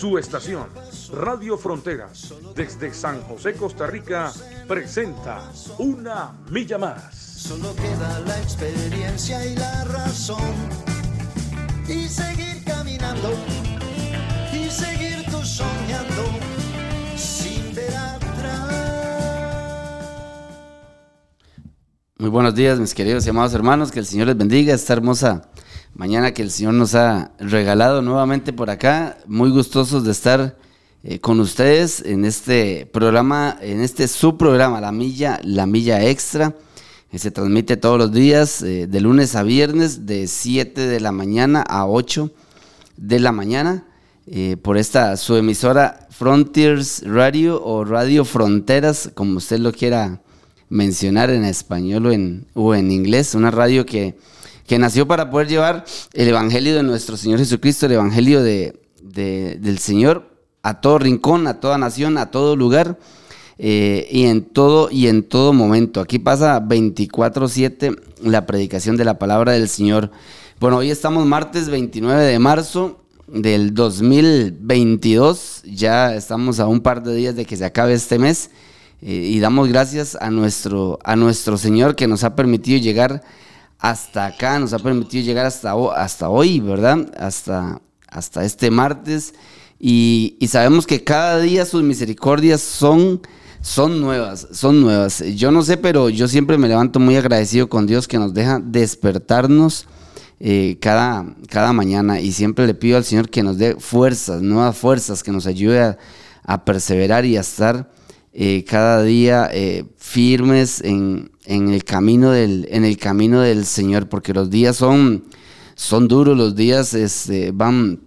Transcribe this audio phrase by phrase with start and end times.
[0.00, 0.66] Su estación,
[1.12, 4.32] Radio Fronteras, desde San José, Costa Rica,
[4.66, 7.14] presenta Una Milla Más.
[7.14, 10.54] Solo queda la experiencia y la razón.
[11.86, 13.34] Y seguir caminando.
[14.54, 16.24] Y seguir tú soñando.
[17.14, 18.72] Sin ver atrás.
[22.16, 23.92] Muy buenos días, mis queridos y amados hermanos.
[23.92, 25.50] Que el Señor les bendiga esta hermosa
[25.94, 29.18] mañana que el Señor nos ha regalado nuevamente por acá.
[29.26, 30.56] Muy gustosos de estar
[31.02, 36.54] eh, con ustedes en este programa, en este subprograma, La Milla, La Milla Extra,
[37.10, 41.12] que se transmite todos los días, eh, de lunes a viernes, de 7 de la
[41.12, 42.30] mañana a 8
[42.96, 43.84] de la mañana,
[44.26, 50.20] eh, por esta su emisora Frontiers Radio o Radio Fronteras, como usted lo quiera
[50.68, 54.16] mencionar en español o en, o en inglés, una radio que,
[54.70, 59.58] que nació para poder llevar el Evangelio de nuestro Señor Jesucristo, el Evangelio de, de-
[59.60, 60.30] del Señor
[60.62, 62.96] a todo rincón, a toda nación, a todo lugar
[63.58, 66.00] eh, y en todo y en todo momento.
[66.00, 70.12] Aquí pasa 24/7 la predicación de la palabra del Señor.
[70.60, 75.62] Bueno, hoy estamos martes 29 de marzo del 2022.
[75.64, 78.50] Ya estamos a un par de días de que se acabe este mes
[79.02, 83.24] eh, y damos gracias a nuestro a nuestro Señor que nos ha permitido llegar
[83.80, 87.10] hasta acá, nos ha permitido llegar hasta, hasta hoy, ¿verdad?
[87.18, 89.34] Hasta, hasta este martes.
[89.78, 93.22] Y, y sabemos que cada día sus misericordias son,
[93.62, 95.24] son nuevas, son nuevas.
[95.34, 98.60] Yo no sé, pero yo siempre me levanto muy agradecido con Dios que nos deja
[98.62, 99.86] despertarnos
[100.40, 102.20] eh, cada, cada mañana.
[102.20, 105.80] Y siempre le pido al Señor que nos dé fuerzas, nuevas fuerzas, que nos ayude
[105.80, 105.98] a,
[106.44, 107.90] a perseverar y a estar
[108.32, 114.08] eh, cada día eh, firmes en, en el camino del, en el camino del Señor,
[114.08, 115.24] porque los días son,
[115.74, 118.00] son duros, los días este, van,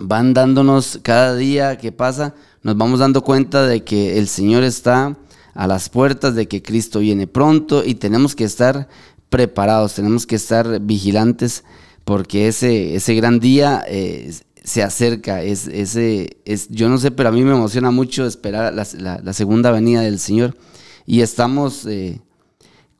[0.00, 5.16] van dándonos cada día que pasa, nos vamos dando cuenta de que el Señor está
[5.54, 8.88] a las puertas, de que Cristo viene pronto y tenemos que estar
[9.28, 11.64] preparados, tenemos que estar vigilantes
[12.04, 14.32] porque ese, ese gran día eh,
[14.64, 15.42] se acerca.
[15.42, 19.32] Es, ese, es, yo no sé, pero a mí me emociona mucho esperar la, la-
[19.32, 20.56] segunda venida del Señor
[21.06, 22.20] y estamos eh,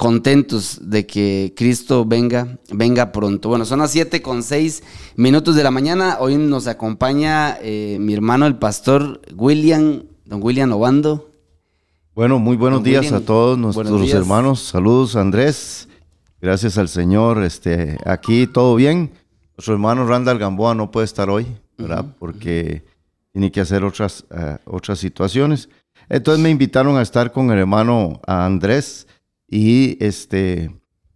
[0.00, 3.50] contentos de que Cristo venga, venga pronto.
[3.50, 4.82] Bueno, son las 7 con 6
[5.16, 6.16] minutos de la mañana.
[6.20, 11.28] Hoy nos acompaña eh, mi hermano, el pastor William, don William Obando.
[12.14, 14.60] Bueno, muy buenos Don días William, a todos nuestros hermanos.
[14.60, 15.86] Saludos, Andrés.
[16.40, 17.44] Gracias al Señor.
[17.44, 19.12] Este, aquí todo bien.
[19.58, 21.46] Nuestro hermano Randall Gamboa no puede estar hoy,
[21.76, 22.06] ¿verdad?
[22.18, 22.86] Porque
[23.32, 25.68] tiene que hacer otras, eh, otras situaciones.
[26.08, 29.06] Entonces me invitaron a estar con el hermano Andrés
[29.50, 30.70] y este,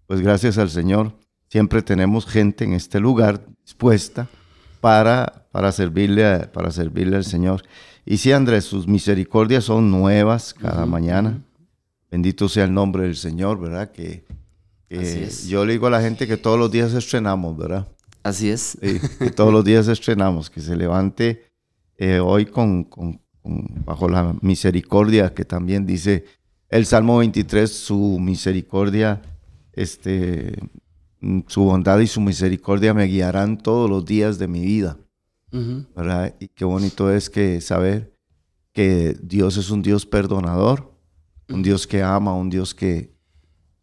[0.06, 1.12] pues gracias al Señor
[1.49, 4.28] siempre tenemos gente en este lugar dispuesta
[4.81, 7.62] para, para, servirle, a- para servirle al Señor.
[8.05, 11.43] Y sí, Andrés, sus misericordias son nuevas cada mañana.
[12.11, 13.91] Bendito sea el nombre del Señor, ¿verdad?
[13.93, 14.25] Que,
[14.89, 15.47] que Así es.
[15.47, 17.89] yo le digo a la gente que todos los días estrenamos, ¿verdad?
[18.23, 18.77] Así es.
[18.81, 21.44] Sí, que todos los días estrenamos, que se levante
[21.97, 26.25] eh, hoy con, con- con- bajo la misericordia que también dice
[26.75, 29.23] el Salmo 23, su misericordia,
[29.75, 30.59] este,
[31.21, 34.99] mm, su bondad y su misericordia me guiarán todos los días de mi vida.
[35.95, 36.35] ¿verdad?
[36.41, 38.12] Y qué bonito es que saber
[38.73, 40.93] que Dios es un Dios perdonador,
[41.49, 43.15] un Dios que ama, un Dios que,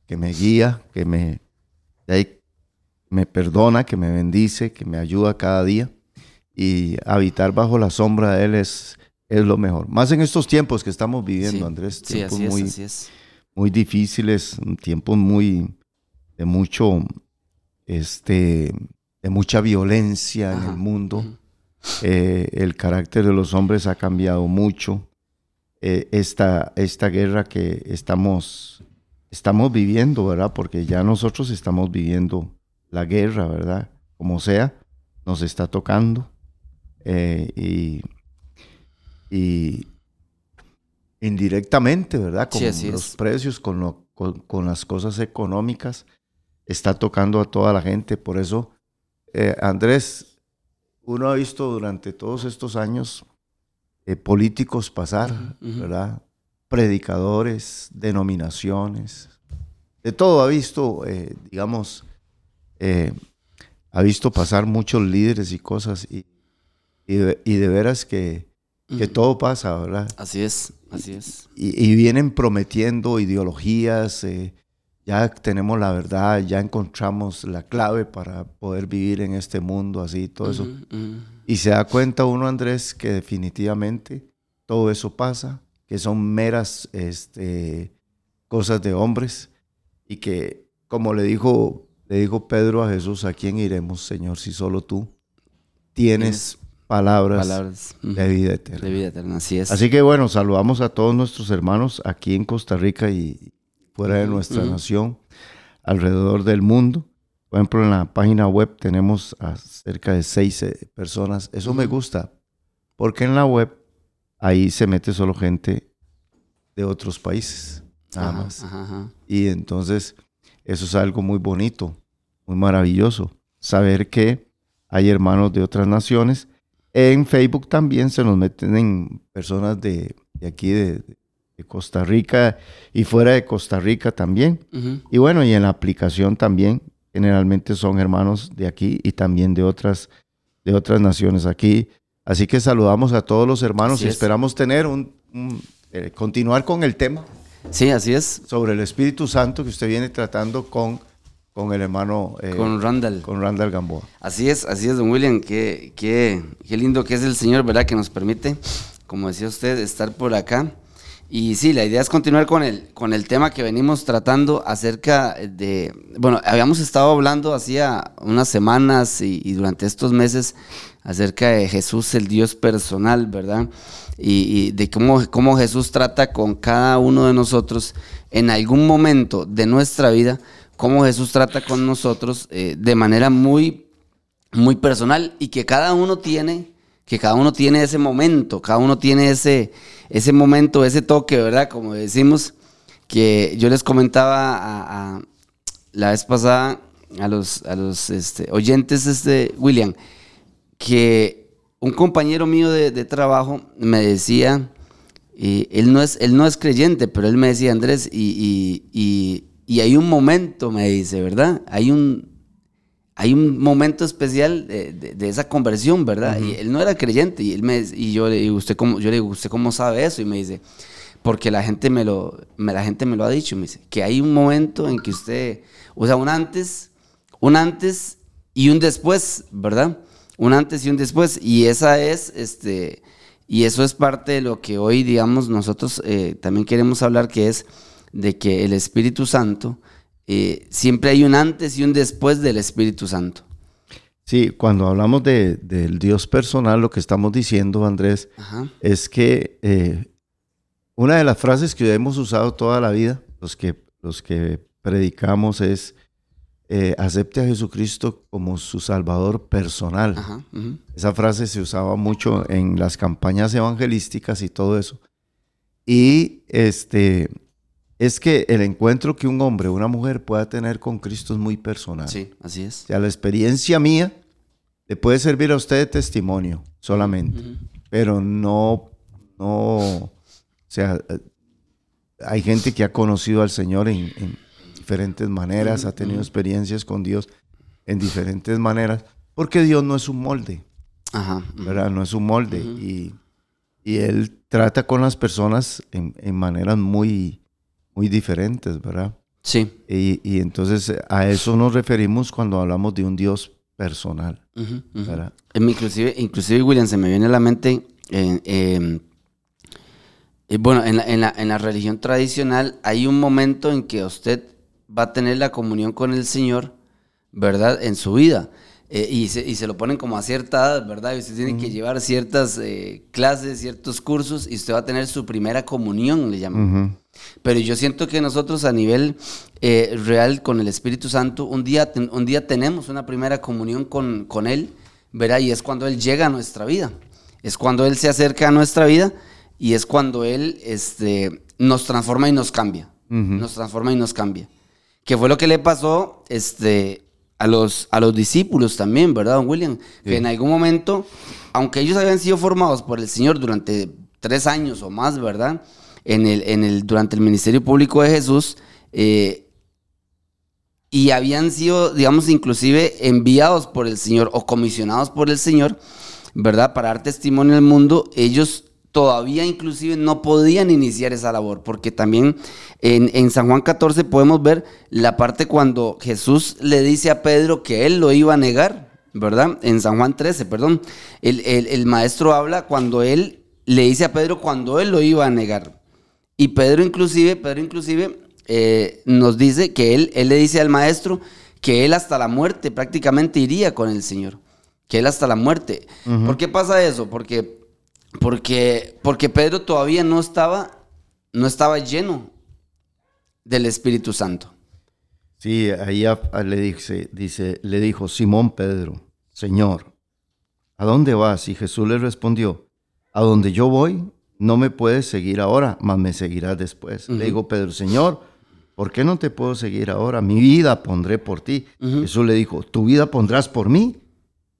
[0.06, 1.40] que me guía, que me,
[3.10, 5.90] me perdona, que me bendice, que me ayuda cada día.
[6.54, 9.00] Y habitar bajo la sombra de Él es,
[9.32, 9.88] es lo mejor.
[9.88, 11.64] Más en estos tiempos que estamos viviendo, Sí.
[11.64, 13.10] Andrés, Sí, así es, muy, así es.
[13.56, 15.74] muy difíciles, tiempos muy
[16.38, 17.00] de mucho,
[17.86, 18.74] este,
[19.22, 21.24] de mucha violencia en el mundo.
[22.02, 25.08] Eh, el carácter de los hombres ha cambiado mucho.
[25.80, 28.84] Eh, esta, esta guerra que estamos,
[29.32, 30.52] estamos viviendo, ¿verdad?
[30.54, 32.54] Porque ya nosotros estamos viviendo
[32.90, 33.90] la guerra, ¿verdad?
[34.18, 34.76] Como sea,
[35.26, 36.30] nos está tocando.
[37.06, 38.02] Eh, y,
[39.32, 39.88] y
[41.20, 42.50] indirectamente, ¿verdad?
[42.50, 43.16] Con Sí, así los es.
[43.16, 46.06] precios, con, lo- con, con las cosas económicas,
[46.66, 48.18] está tocando a toda la gente.
[48.18, 48.72] Por eso,
[49.34, 50.38] eh, Andrés,
[51.04, 53.26] uno ha visto durante todos estos años
[54.06, 55.80] eh, políticos pasar, Ujú, ujú.
[55.82, 56.22] ¿verdad?
[56.68, 59.30] predicadores, denominaciones,
[60.04, 62.06] de todo ha visto, eh, digamos,
[62.80, 63.12] eh,
[63.92, 66.26] ha visto pasar muchos líderes y cosas y,
[67.06, 68.48] y, de, y de veras que,
[68.98, 70.08] que todo pasa, ¿verdad?
[70.18, 71.50] Así es, así es.
[71.56, 74.54] Y, y vienen prometiendo ideologías, eh,
[75.06, 80.28] ya tenemos la verdad, ya encontramos la clave para poder vivir en este mundo, así,
[80.28, 80.68] todo eso.
[81.48, 84.30] Y se da cuenta uno, Andrés, que definitivamente
[84.66, 87.94] todo eso pasa, que son meras este,
[88.48, 89.50] cosas de hombres
[90.08, 94.54] y que, como le dijo, le dijo Pedro a Jesús, ¿a quién iremos, Señor, si
[94.54, 95.08] solo tú
[95.94, 96.58] tienes
[96.92, 98.86] palabras, Palabras de vida eterna?
[98.86, 99.72] de vida eterna, así es.
[99.72, 103.54] Así que bueno, saludamos a todos nuestros hermanos aquí en Costa Rica y
[103.94, 105.18] fuera de nuestra nación,
[105.84, 107.08] alrededor del mundo.
[107.48, 111.50] Por ejemplo, en la página web tenemos a cerca de seis eh, personas.
[111.54, 112.34] Eso me gusta,
[112.98, 113.74] porque en la web
[114.38, 115.94] ahí se mete solo gente
[116.76, 117.84] de otros países,
[118.14, 118.64] nada Ajá, más.
[118.66, 119.12] ajá, ajá.
[119.28, 120.16] Y entonces
[120.66, 121.96] eso es algo muy bonito,
[122.46, 124.52] muy maravilloso, saber que
[124.90, 126.50] hay hermanos de otras naciones.
[126.94, 131.02] En Facebook también se nos meten en personas de, de aquí, de,
[131.58, 132.58] de Costa Rica
[132.94, 134.60] y fuera de Costa Rica también.
[135.12, 136.82] Y bueno, y en la aplicación también,
[137.14, 140.10] generalmente son hermanos de aquí y también de otras,
[140.66, 141.88] de otras naciones aquí.
[142.26, 144.14] Así que saludamos a todos los hermanos Así y es.
[144.16, 145.62] esperamos tener un, un-
[145.92, 147.26] eh, continuar con el tema
[147.70, 148.44] Sí, así es.
[148.46, 151.00] sobre el Espíritu Santo que usted viene tratando con,
[151.54, 153.22] con el hermano eh, Con Randall.
[153.22, 154.02] con Randall Gamboa.
[154.20, 155.42] Así es, así es, don William.
[155.42, 157.86] Qué, qué, qué lindo que es el Señor, ¿verdad?
[157.86, 158.56] Que nos permite,
[159.08, 160.72] como decía usted, estar por acá.
[161.34, 165.34] Y sí, la idea es continuar con el, con el tema que venimos tratando acerca
[165.36, 170.56] de, bueno, habíamos estado hablando hacía unas semanas y, y durante estos meses
[171.04, 173.70] acerca de Jesús, el Dios personal, ¿verdad?
[174.18, 177.96] Y, y de cómo, cómo Jesús trata con cada uno de nosotros
[178.30, 180.38] en algún momento de nuestra vida,
[180.82, 183.86] cómo Jesús trata con nosotros eh, de manera muy
[184.52, 186.72] muy personal y que cada uno tiene,
[187.06, 189.72] que cada uno tiene ese momento, cada uno tiene ese,
[190.10, 191.70] ese momento, ese toque, ¿verdad?
[191.70, 192.56] Como decimos,
[193.08, 195.22] que yo les comentaba a,
[195.92, 196.82] la vez pasada
[197.20, 199.94] a los, a los este, oyentes, este, William,
[200.80, 201.48] que
[201.80, 204.68] un compañero mío de, trabajo me decía,
[205.38, 209.80] y él, no es, él no es creyente, pero él me decía, Andrés, y- y
[209.82, 211.62] hay un momento, me dice, ¿verdad?
[211.68, 212.30] Hay un,
[213.16, 216.40] hay un momento especial de, de- de esa conversión, ¿verdad?
[216.40, 219.10] Y él no era creyente y él me y yo le digo, usted cómo yo
[219.10, 220.22] le digo, ¿usted cómo sabe eso?
[220.22, 220.62] Y me dice,
[221.22, 224.04] porque la gente me lo me- la gente me lo ha dicho, me dice, que
[224.04, 225.62] hay un momento en que usted,
[225.96, 226.92] o sea, un antes,
[227.40, 228.18] un antes
[228.54, 230.00] y un después, ¿verdad?
[230.38, 233.04] Un antes y un después y esa es este
[233.48, 237.48] y eso es parte de lo que hoy digamos nosotros eh, también queremos hablar que
[237.50, 237.66] es
[238.12, 239.80] de que el Espíritu Santo
[240.28, 243.44] eh, siempre hay un antes y un después del Espíritu Santo.
[244.24, 248.72] Sí, cuando hablamos de, del Dios personal, lo que estamos diciendo, Andrés, Ajá.
[248.80, 250.06] es que eh,
[250.96, 255.60] una de las frases que hemos usado toda la vida, los que, los que predicamos,
[255.60, 255.96] es
[256.70, 260.16] eh, acepte a Jesucristo como su Salvador personal.
[260.18, 260.42] Ajá.
[260.96, 265.02] Esa frase se usaba mucho en las campañas evangelísticas y todo eso.
[265.86, 267.30] Y este
[268.06, 271.40] es que el encuentro que un hombre o una mujer pueda tener con Cristo es
[271.40, 272.10] muy personal.
[272.10, 272.76] Sí, así O es.
[272.88, 274.12] sea, la experiencia mía
[274.88, 277.42] le puede servir a usted de testimonio solamente,
[277.92, 278.90] pero no,
[279.38, 280.12] no, o
[280.68, 281.00] sea,
[282.26, 284.38] hay gente que ha conocido al Señor en, en
[284.76, 287.30] diferentes maneras, ha tenido experiencias con Dios
[287.86, 289.06] en diferentes maneras,
[289.36, 290.64] porque Dios no es un molde.
[291.14, 291.44] Ajá.
[291.56, 291.90] ¿verdad?
[291.92, 292.58] No es un molde.
[292.60, 293.14] y,
[293.84, 297.41] y él trata con las personas en, en maneras muy,
[297.96, 299.14] muy diferentes, ¿verdad?
[299.44, 299.72] Sí.
[299.88, 304.76] Y, y entonces eh, a eso nos referimos cuando hablamos de un Dios personal, ujú,
[304.94, 305.06] ujú.
[305.10, 305.34] ¿verdad?
[305.54, 309.00] Em, Inclusive, inclusive, William, se me viene a la mente, eh, eh,
[310.50, 314.04] eh, bueno, en la, en, la, en la religión tradicional hay un momento en que
[314.04, 314.44] usted
[314.96, 316.74] va a tener la comunión con el Señor,
[317.32, 317.82] ¿verdad?
[317.82, 318.50] En su vida.
[318.94, 321.16] Eh, y, se, y se lo ponen como a cierta edad, ¿verdad?
[321.16, 325.08] Y usted tiene que llevar ciertas eh, clases, ciertos cursos, y usted va a tener
[325.08, 326.62] su primera comunión, le llaman.
[326.90, 326.98] Ujú.
[327.42, 329.16] Pero yo siento que nosotros a nivel
[329.62, 334.26] eh, real con el Espíritu Santo, un día, un día tenemos una primera comunión con,
[334.26, 334.74] con Él,
[335.12, 335.40] ¿verdad?
[335.40, 336.92] Y es cuando Él llega a nuestra vida.
[337.44, 339.14] Es cuando Él se acerca a nuestra vida
[339.58, 342.90] y es cuando Él este, nos transforma y nos cambia.
[343.10, 344.48] Nos transforma y nos cambia.
[345.04, 347.04] Que fue lo que le pasó este,
[347.38, 349.78] a, los, a los discípulos también, ¿verdad, don William?
[350.04, 351.06] Que en algún momento,
[351.52, 355.62] aunque ellos habían sido formados por el Señor durante tres años o más, ¿verdad?
[356.06, 358.58] En el, en el, durante el ministerio público de Jesús.
[358.92, 359.48] eh,
[360.90, 365.80] y habían sido, digamos, inclusive enviados por el Señor o comisionados por el Señor,
[366.34, 366.74] ¿verdad?
[366.74, 372.36] Para dar testimonio al mundo, ellos todavía inclusive no podían iniciar esa labor, porque también
[372.82, 377.64] en, en San Juan 14 podemos ver la parte cuando Jesús le dice a Pedro
[377.64, 379.60] que él lo iba a negar, ¿verdad?
[379.62, 380.82] En San Juan 13, perdón.
[381.22, 385.26] El, el- el maestro habla cuando él le dice a Pedro cuando él lo iba
[385.26, 385.81] a negar.
[386.42, 391.22] Y Pedro inclusive, Pedro inclusive eh, nos dice que él, él le dice al maestro
[391.62, 394.40] que él hasta la muerte prácticamente iría con el Señor.
[394.88, 395.86] Que él hasta la muerte.
[396.26, 397.10] ¿Por qué pasa eso?
[397.12, 397.60] Porque,
[398.20, 400.84] porque, porque Pedro todavía no estaba,
[401.32, 402.32] no estaba lleno
[403.46, 404.52] del Espíritu Santo.
[405.38, 409.00] Sí, ahí a- a- le, dice, dice, le dijo Simón Pedro,
[409.32, 409.94] Señor,
[410.78, 411.48] ¿a dónde vas?
[411.50, 412.66] Y Jesús le respondió,
[413.14, 417.08] a donde yo voy, no me puedes seguir ahora, mas me seguirás después.
[417.10, 418.22] Le dijo Pedro, Señor,
[418.74, 420.20] ¿por qué no te puedo seguir ahora?
[420.20, 421.68] Mi vida pondré por ti.
[421.80, 423.98] Jesús le dijo, ¿tu vida pondrás por mí?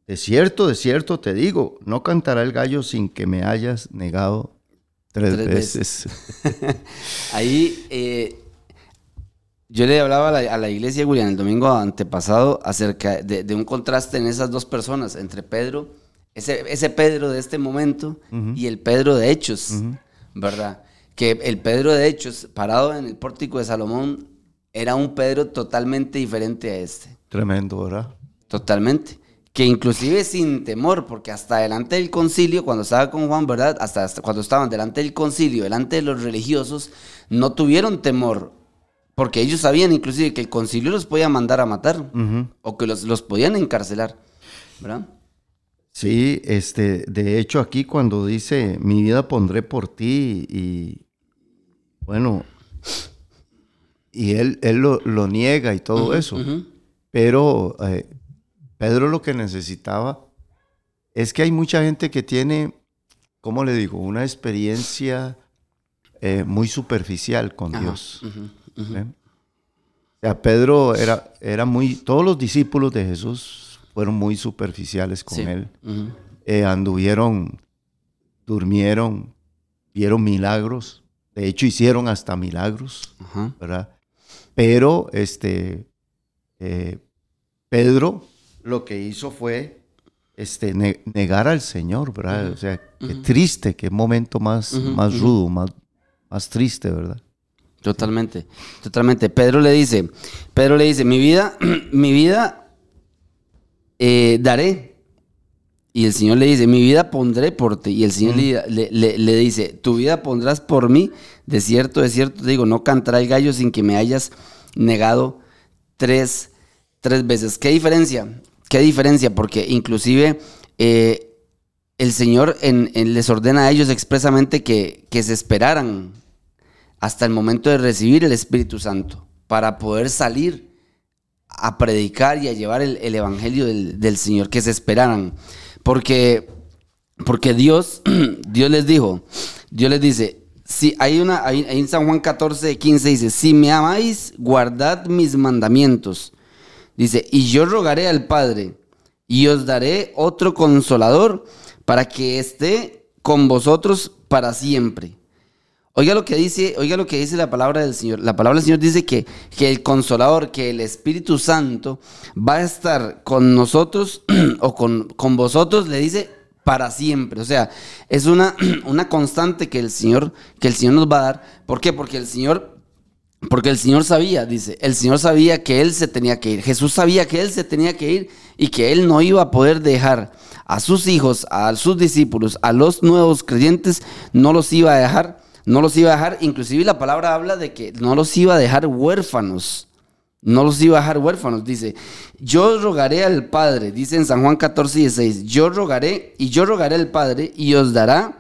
[0.06, 4.52] De cierto, de cierto te digo, no cantará el gallo sin que me hayas negado
[5.14, 6.10] tres, Tres veces.
[7.34, 8.40] Ahí eh,
[9.68, 13.56] yo le hablaba a la, a la iglesia, Julián, el domingo antepasado acerca de, de
[13.56, 15.90] un contraste en esas dos personas, entre Pedro,
[16.34, 18.20] ese, ese Pedro de este momento
[18.56, 19.82] y el Pedro de Hechos,
[20.34, 20.84] ¿verdad?
[21.16, 24.28] Que el Pedro de Hechos, parado en el pórtico de Salomón,
[24.74, 27.18] era un Pedro totalmente diferente a este.
[27.28, 28.16] Tremendo, ¿verdad?
[28.48, 29.20] Totalmente.
[29.54, 33.76] Que inclusive sin temor, porque hasta delante del concilio, cuando estaba con Juan, ¿verdad?
[33.82, 36.92] Hasta, hasta cuando estaban delante del concilio, delante de los religiosos,
[37.30, 38.54] no tuvieron temor,
[39.14, 42.12] porque ellos sabían inclusive que el concilio los podía mandar a matar,
[42.62, 44.18] o que los, los podían encarcelar,
[44.80, 45.10] ¿verdad?
[45.92, 51.06] Sí, este, de hecho aquí cuando dice mi vida pondré por ti y
[52.06, 52.46] bueno,
[54.12, 56.38] y él, él lo, lo niega y todo eso,
[57.12, 58.10] pero eh,
[58.78, 60.26] Pedro lo que necesitaba
[61.14, 62.74] es que hay mucha gente que tiene,
[63.42, 64.00] ¿cómo le digo?
[64.00, 65.38] Una experiencia
[66.22, 68.22] eh, muy superficial con Ajá, Dios.
[68.78, 69.06] ¿eh?
[69.06, 75.38] O sea, Pedro era, era muy, todos los discípulos de Jesús fueron muy superficiales con
[75.38, 75.68] Sí, él
[76.46, 77.60] eh, anduvieron,
[78.46, 79.34] durmieron,
[79.94, 81.04] vieron milagros,
[81.36, 83.16] de hecho hicieron hasta milagros.
[83.60, 83.90] ¿verdad?
[84.56, 85.88] Pero este
[86.60, 87.00] eh,
[87.70, 88.26] Pedro
[88.64, 89.82] lo que hizo fue
[90.36, 92.52] este, ne- negar al Señor, ¿verdad?
[92.52, 95.72] O sea, qué triste, qué momento más, más rudo, más,
[96.30, 97.22] más triste, ¿verdad?
[97.82, 98.46] Totalmente,
[98.84, 99.30] totalmente.
[99.30, 100.10] Pedro le dice,
[100.54, 101.58] Pedro le dice, mi vida,
[101.92, 102.61] mi vida
[104.02, 104.96] eh, daré.
[105.94, 107.92] Y el Señor le dice, mi vida pondré por ti.
[107.92, 111.12] Y el Señor le, le- le- le dice, tu vida pondrás por mí.
[111.46, 114.32] De cierto, de cierto, te digo, no cantará el gallo sin que me hayas
[114.76, 115.40] negado
[115.98, 116.52] tres,
[117.02, 117.58] tres veces.
[117.58, 118.42] ¿Qué diferencia?
[118.70, 119.36] ¿Qué diferencia?
[119.36, 120.40] Porque inclusive
[120.78, 121.36] eh,
[121.98, 126.14] el Señor en- en- les ordena a ellos expresamente que, que se esperaran
[127.02, 130.71] hasta el momento de recibir el Espíritu Santo para poder salir
[131.58, 135.34] a predicar y a llevar el, el Evangelio del, del Señor, que se esperaran.
[135.84, 136.50] Porque,
[137.26, 138.02] porque Dios,
[138.48, 139.22] Dios les dijo,
[139.70, 143.72] Dios les dice, si hay una, hay, en San Juan 14, 15 dice, si me
[143.72, 146.34] amáis, guardad mis mandamientos.
[146.96, 148.76] Dice, y yo rogaré al Padre
[149.28, 151.46] y os daré otro consolador
[151.86, 155.18] para que esté con vosotros para siempre.
[155.94, 158.20] Oiga lo que dice, oiga lo que dice la palabra del Señor.
[158.22, 162.00] La palabra del Señor dice que, que el consolador, que el Espíritu Santo
[162.38, 164.24] va a estar con nosotros
[164.62, 166.30] o con, con vosotros, le dice
[166.64, 167.42] para siempre.
[167.42, 167.70] O sea,
[168.08, 168.56] es una,
[168.86, 171.44] una constante que el Señor, que el Señor nos va a dar.
[171.66, 171.92] ¿Por qué?
[171.92, 172.72] Porque el Señor
[173.50, 176.62] porque el Señor sabía, dice, el Señor sabía que Él se tenía que ir.
[176.62, 179.82] Jesús sabía que Él se tenía que ir y que Él no iba a poder
[179.82, 180.32] dejar
[180.66, 185.41] a sus hijos, a sus discípulos, a los nuevos creyentes, no los iba a dejar,
[185.66, 186.38] no los iba a dejar.
[186.42, 189.88] Inclusive la palabra habla de que no los iba a dejar huérfanos.
[190.42, 191.96] No los iba a dejar huérfanos, dice.
[192.40, 195.44] Yo rogaré al Padre, dice en San Juan 14, 16.
[195.44, 198.40] Yo rogaré y yo rogaré al Padre y os dará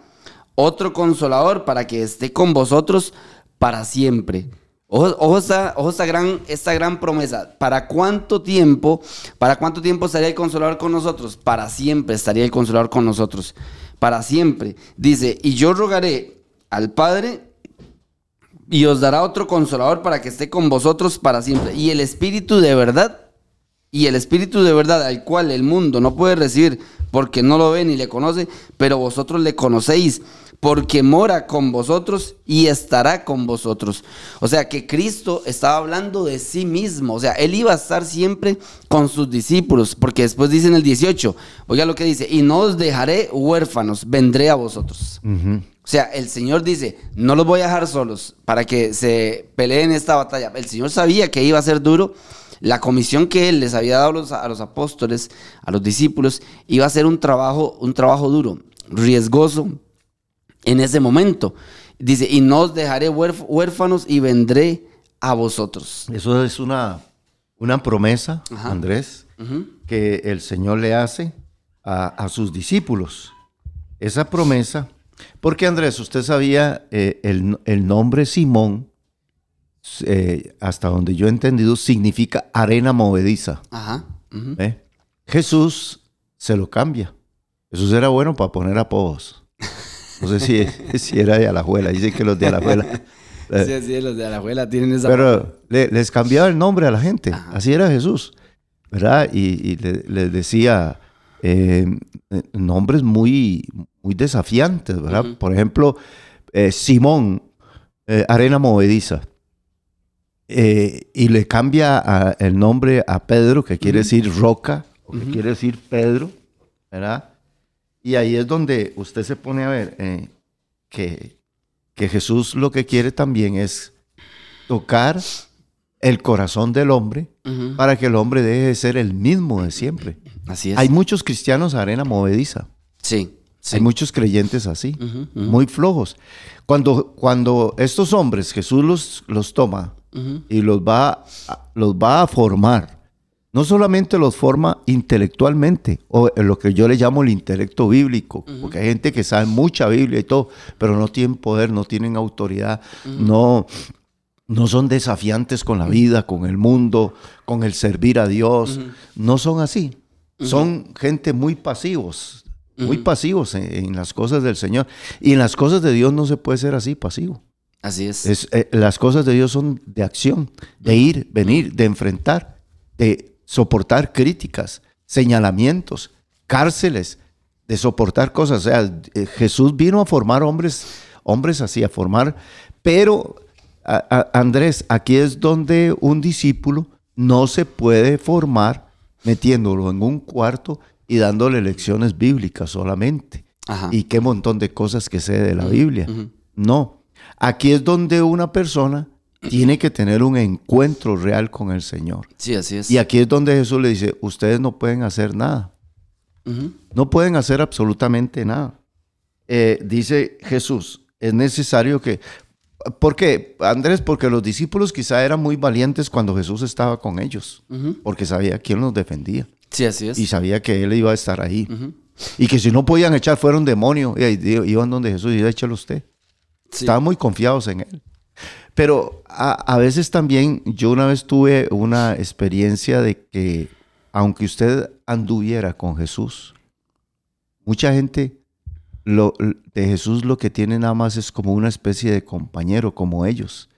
[0.56, 3.14] otro consolador para que esté con vosotros
[3.60, 4.50] para siempre.
[4.88, 7.56] Ojo, esta, ojo esta gran, esta gran promesa.
[7.58, 9.02] ¿Para cuánto tiempo?
[9.38, 11.38] ¿Para cuánto tiempo estaría el consolador con nosotros?
[11.38, 13.56] Para siempre estaría el consolador con nosotros.
[14.00, 14.76] Para siempre.
[14.98, 16.41] Dice, y yo rogaré
[16.72, 17.42] al Padre
[18.70, 21.76] y os dará otro consolador para que esté con vosotros para siempre.
[21.76, 23.20] Y el Espíritu de verdad,
[23.92, 26.80] y el Espíritu de verdad al cual el mundo no puede recibir
[27.12, 28.48] porque no lo ve ni le conoce,
[28.78, 30.22] pero vosotros le conocéis
[30.62, 34.06] porque mora con vosotros y estará con vosotros.
[34.40, 38.06] O sea que Cristo estaba hablando de sí mismo, o sea, él iba a estar
[38.06, 41.36] siempre con sus discípulos, porque después dice en el 18,
[41.68, 45.20] oiga lo que dice, y no os dejaré huérfanos, vendré a vosotros.
[45.92, 50.16] Sea, el Señor dice, no los voy a dejar solos para que se peleen esta
[50.16, 50.52] batalla.
[50.56, 52.14] El Señor sabía que iba a ser duro.
[52.60, 55.32] La comisión que Él les había dado a los, a los apóstoles,
[55.62, 59.68] a los discípulos, iba a ser un trabajo, un trabajo duro, riesgoso
[60.64, 61.56] en ese momento.
[61.98, 64.88] Dice, y no os dejaré huérfanos y vendré
[65.20, 66.08] a vosotros.
[66.14, 67.02] Eso es una,
[67.58, 69.28] una promesa, Andrés,
[69.88, 71.34] que el Señor le hace
[71.84, 73.32] a, sus discípulos.
[74.00, 74.88] Esa promesa,
[75.40, 78.92] porque Andrés, usted sabía eh, el, nombre Simón,
[80.06, 83.62] eh, hasta donde yo he entendido, significa arena movediza.
[84.58, 84.82] ¿Eh?
[85.28, 86.02] Jesús
[86.38, 87.14] se lo cambia.
[87.72, 89.44] Jesús era bueno para poner apodos.
[90.22, 90.66] No sé si,
[91.00, 91.90] si era de Alajuela.
[91.90, 92.86] Dicen que los de Alajuela.
[93.66, 95.08] sí, sí, los de Alajuela tienen esa.
[95.08, 97.32] Pero les cambiaba el nombre a la gente.
[97.52, 98.34] Así era Jesús.
[98.92, 99.30] ¿Verdad?
[99.32, 101.00] Y, les decía
[101.42, 101.86] eh,
[102.54, 103.68] nombres muy,
[104.02, 105.26] muy desafiantes, ¿verdad?
[105.38, 105.98] Por ejemplo,
[106.54, 107.44] eh, Simón,
[108.08, 109.22] eh, arena movediza.
[110.48, 115.80] y le cambia el nombre a Pedro, que quiere decir roca, o que quiere decir
[115.90, 116.30] Pedro,
[116.92, 117.32] ¿verdad?
[118.04, 120.28] Y ahí es donde usted se pone a ver eh,
[120.90, 121.38] que,
[121.94, 123.94] que Jesús lo que quiere también es
[124.68, 125.22] tocar
[126.00, 127.28] el corazón del hombre
[127.78, 130.18] para que el hombre deje de ser el mismo de siempre.
[130.48, 130.78] Así es.
[130.78, 132.68] Hay muchos cristianos arena movediza.
[133.02, 133.38] Sí.
[133.72, 134.96] Hay muchos creyentes así,
[135.34, 136.18] muy flojos.
[136.66, 139.94] Cuando, cuando estos hombres Jesús los, los toma
[140.50, 141.26] y los va,
[141.76, 143.02] los va a formar
[143.54, 148.80] no solamente los forma intelectualmente, o lo que yo le llamo el intelecto bíblico, porque
[148.80, 152.80] hay gente que sabe mucha Biblia y todo, pero no tienen poder, no tienen autoridad,
[153.06, 153.66] no,
[154.48, 158.80] no son desafiantes con la vida, con el mundo, con el servir a Dios,
[159.16, 159.98] no son así.
[160.40, 162.46] Son gente muy pasivos,
[162.78, 164.88] muy pasivos en, las cosas del Señor.
[165.20, 167.44] Y en las cosas de Dios no se puede ser así pasivo.
[167.82, 168.48] Así es.
[168.52, 172.62] Eh, las cosas de Dios son de acción, de ir, venir, de enfrentar,
[172.98, 176.12] de soportar críticas, señalamientos,
[176.48, 177.20] cárceles,
[177.68, 178.60] de soportar cosas.
[178.60, 180.86] O sea, eh, Jesús vino a formar hombres,
[181.24, 182.36] hombres así, a formar,
[182.82, 183.36] pero
[183.84, 188.92] Andrés, aquí es donde un discípulo no se puede formar
[189.24, 190.80] metiéndolo en un cuarto
[191.12, 193.44] y dándole lecciones bíblicas solamente.
[193.92, 196.08] Y qué montón de cosas que sé de la Biblia.
[196.56, 197.04] No.
[197.38, 199.10] Aquí es donde una persona
[199.42, 202.30] tiene que tener un encuentro real con el Señor.
[202.38, 202.90] Sí, así es.
[202.90, 205.74] Y aquí es donde Jesús le dice, ustedes no pueden hacer nada.
[206.96, 208.80] No pueden hacer absolutamente nada.
[209.50, 212.22] Eh, dice Jesús, es necesario que...
[213.00, 214.00] ¿Por qué, Andrés?
[214.00, 217.64] Porque los discípulos quizá eran muy valientes cuando Jesús estaba con ellos,
[218.02, 219.46] porque sabía quién los defendía.
[219.72, 220.20] Sí, así es.
[220.20, 221.68] Y sabía que Él iba a estar ahí.
[222.38, 225.50] Y que si no podían echar fuera un demonio, y iban donde Jesús y dice,
[225.50, 226.04] échalo usted.
[226.72, 228.02] Estaban muy confiados en Él.
[228.74, 233.68] Pero a, veces también yo una vez tuve una experiencia de que
[234.14, 236.54] aunque usted anduviera con Jesús,
[237.66, 238.38] mucha gente
[239.04, 239.34] lo,
[239.74, 243.70] de Jesús lo que tiene nada más es como una especie de compañero, como ellos.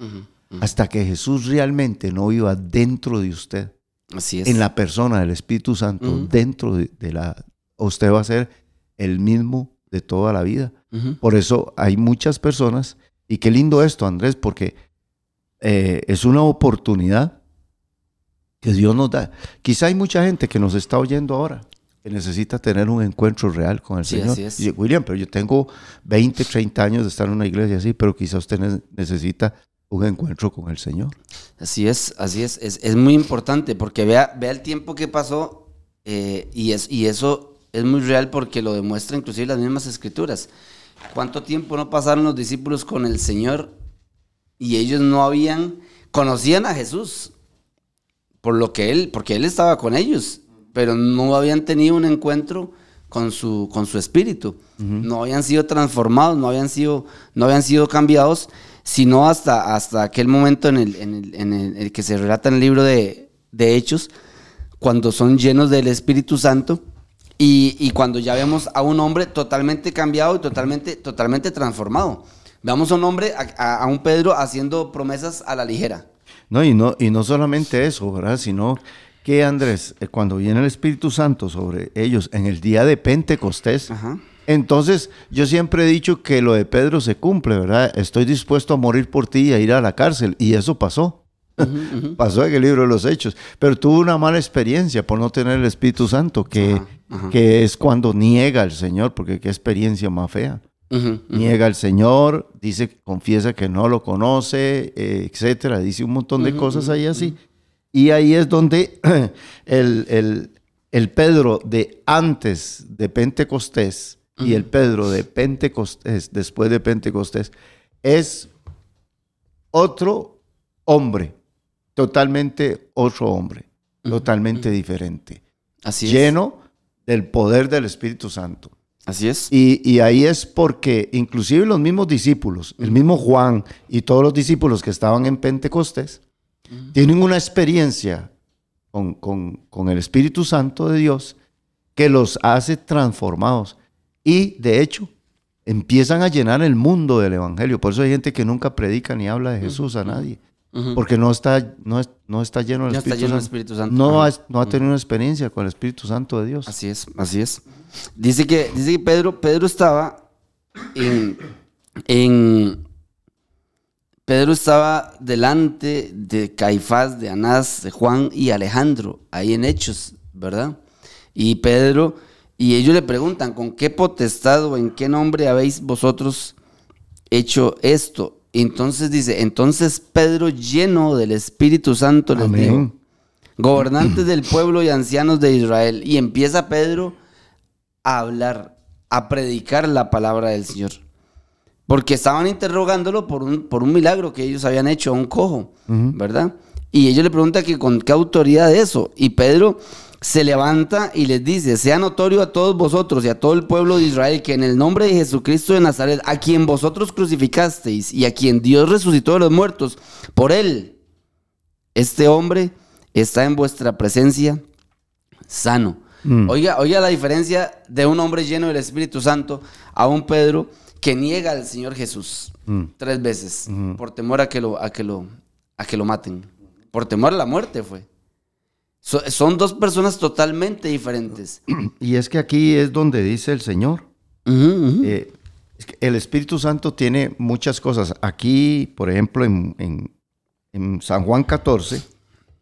[0.61, 3.71] Hasta que Jesús realmente no iba dentro de usted.
[4.15, 4.47] Así es.
[4.47, 7.45] En la persona del Espíritu Santo, dentro de, la...
[7.77, 8.49] Usted va a ser
[8.97, 10.71] el mismo de toda la vida.
[11.19, 12.97] Por eso hay muchas personas
[13.27, 14.75] y qué lindo esto, Andrés, porque
[15.59, 17.41] eh, es una oportunidad
[18.59, 19.31] que Dios nos da.
[19.61, 21.61] Quizá hay mucha gente que nos está oyendo ahora
[22.03, 24.37] que necesita tener un encuentro real con el Señor.
[24.45, 25.69] Así William, pero yo tengo
[26.03, 28.59] 20, 30 años de estar en una iglesia así, pero quizá usted
[28.91, 29.53] necesita
[29.93, 31.15] un encuentro con el Señor.
[31.59, 32.57] Así es, así es.
[32.57, 35.67] Es, muy importante porque vea, vea el tiempo que pasó
[36.03, 40.49] eh, y, es, y eso es muy real porque lo demuestra inclusive las mismas escrituras.
[41.13, 43.69] ¿Cuánto tiempo no pasaron los discípulos con el Señor
[44.57, 45.75] y ellos no habían,
[46.09, 47.33] conocían a Jesús
[48.41, 50.41] por lo que él, porque él estaba con ellos,
[50.73, 52.71] pero no habían tenido un encuentro
[53.09, 57.87] con su, con su espíritu, no habían sido transformados, no habían sido, no habían sido
[57.87, 58.49] cambiados,
[58.83, 60.95] sino hasta, hasta aquel momento en el,
[61.33, 64.09] en el, que se relata en el libro de, de Hechos,
[64.79, 66.81] cuando son llenos del Espíritu Santo
[67.37, 72.23] y, cuando ya vemos a un hombre totalmente cambiado y totalmente, totalmente transformado.
[72.61, 76.05] Veamos a un hombre, a, un Pedro haciendo promesas a la ligera.
[76.49, 78.37] No, y no, y no solamente eso, ¿verdad?
[78.37, 78.77] Sino
[79.23, 83.89] que Andrés, eh, cuando viene el Espíritu Santo sobre ellos en el día de Pentecostés,
[84.47, 87.91] Entonces, yo siempre he dicho que lo de Pedro se cumple, ¿verdad?
[87.97, 90.35] Estoy dispuesto a morir por ti y a ir a la cárcel.
[90.39, 91.25] Y eso pasó.
[92.17, 93.37] pasó en el libro de los Hechos.
[93.59, 96.81] Pero tuvo una mala experiencia por no tener el Espíritu Santo, que,
[97.31, 100.61] que es cuando niega al Señor, porque qué experiencia más fea.
[101.27, 105.79] Niega al Señor, dice, confiesa que no lo conoce, eh, etcétera.
[105.79, 107.35] Dice un montón de cosas ahí así.
[107.91, 108.99] Y ahí es donde
[109.65, 110.51] el,
[110.91, 117.51] el Pedro de antes de Pentecostés y el Pedro de Pentecostés, después de Pentecostés,
[118.01, 118.49] es
[119.71, 120.41] otro
[120.85, 121.33] hombre,
[121.93, 123.65] totalmente otro hombre,
[124.01, 125.41] totalmente diferente.
[125.83, 126.59] Así lleno
[127.05, 128.71] del poder del Espíritu Santo.
[129.05, 129.49] Así es.
[129.51, 134.81] Y, ahí es porque inclusive los mismos discípulos, el mismo Juan y todos los discípulos
[134.81, 136.21] que estaban en Pentecostés,
[136.93, 138.31] tienen una experiencia
[138.91, 141.35] con, con, el Espíritu Santo de Dios
[141.95, 143.77] que los hace transformados.
[144.23, 145.09] Y de hecho,
[145.65, 147.79] empiezan a llenar el mundo del Evangelio.
[147.79, 150.39] Por eso hay gente que nunca predica ni habla de Jesús a nadie.
[150.95, 153.95] Porque no está, no, no está lleno del Espíritu, Santo.
[153.95, 156.67] No, ha, no ha tenido una experiencia con el Espíritu Santo de Dios.
[156.67, 157.61] Así es, así es.
[158.15, 160.31] Dice que, dice que Pedro, Pedro estaba
[160.95, 161.37] en,
[162.07, 162.87] en
[164.25, 170.77] Pedro estaba delante de Caifás, de Anás, de Juan y Alejandro, ahí en Hechos, ¿verdad?
[171.33, 172.15] Y Pedro
[172.57, 176.55] y ellos le preguntan, ¿con qué potestad o en qué nombre habéis vosotros
[177.29, 178.39] hecho esto?
[178.53, 182.91] entonces dice, entonces Pedro lleno del Espíritu Santo les dijo,
[183.57, 186.03] gobernantes del pueblo y ancianos de Israel.
[186.05, 187.15] Y empieza Pedro
[188.03, 188.77] a hablar,
[189.09, 190.91] a predicar la palabra del Señor.
[191.87, 195.73] Porque estaban interrogándolo por un, por un milagro que ellos habían hecho a un cojo,
[195.87, 196.53] ¿verdad?
[196.91, 199.11] Y ellos le preguntan que con qué autoridad eso.
[199.15, 199.79] Y Pedro
[200.23, 203.97] se levanta y les dice, sea notorio a todos vosotros y a todo el pueblo
[203.97, 208.23] de Israel que en el nombre de Jesucristo de Nazaret, a quien vosotros crucificasteis y
[208.23, 209.97] a quien Dios resucitó de los muertos,
[210.33, 210.97] por él,
[211.93, 212.71] este hombre
[213.13, 214.63] está en vuestra presencia
[215.45, 215.97] sano.
[216.23, 216.49] Mm.
[216.49, 219.59] Oiga, oiga la diferencia de un hombre lleno del Espíritu Santo
[219.93, 220.69] a un Pedro
[221.01, 222.83] que niega al Señor Jesús mm.
[222.95, 225.27] tres veces por temor a que, lo, a, que lo,
[225.75, 226.45] a que lo maten.
[226.91, 228.12] Por temor a la muerte fue
[229.03, 231.61] son dos personas totalmente diferentes.
[231.99, 234.05] Y es que aquí es donde dice el Señor.
[234.45, 235.31] Eh,
[235.99, 238.13] el Espíritu Santo tiene muchas cosas.
[238.21, 240.09] Aquí, por ejemplo, en,
[241.01, 242.01] San Juan 14,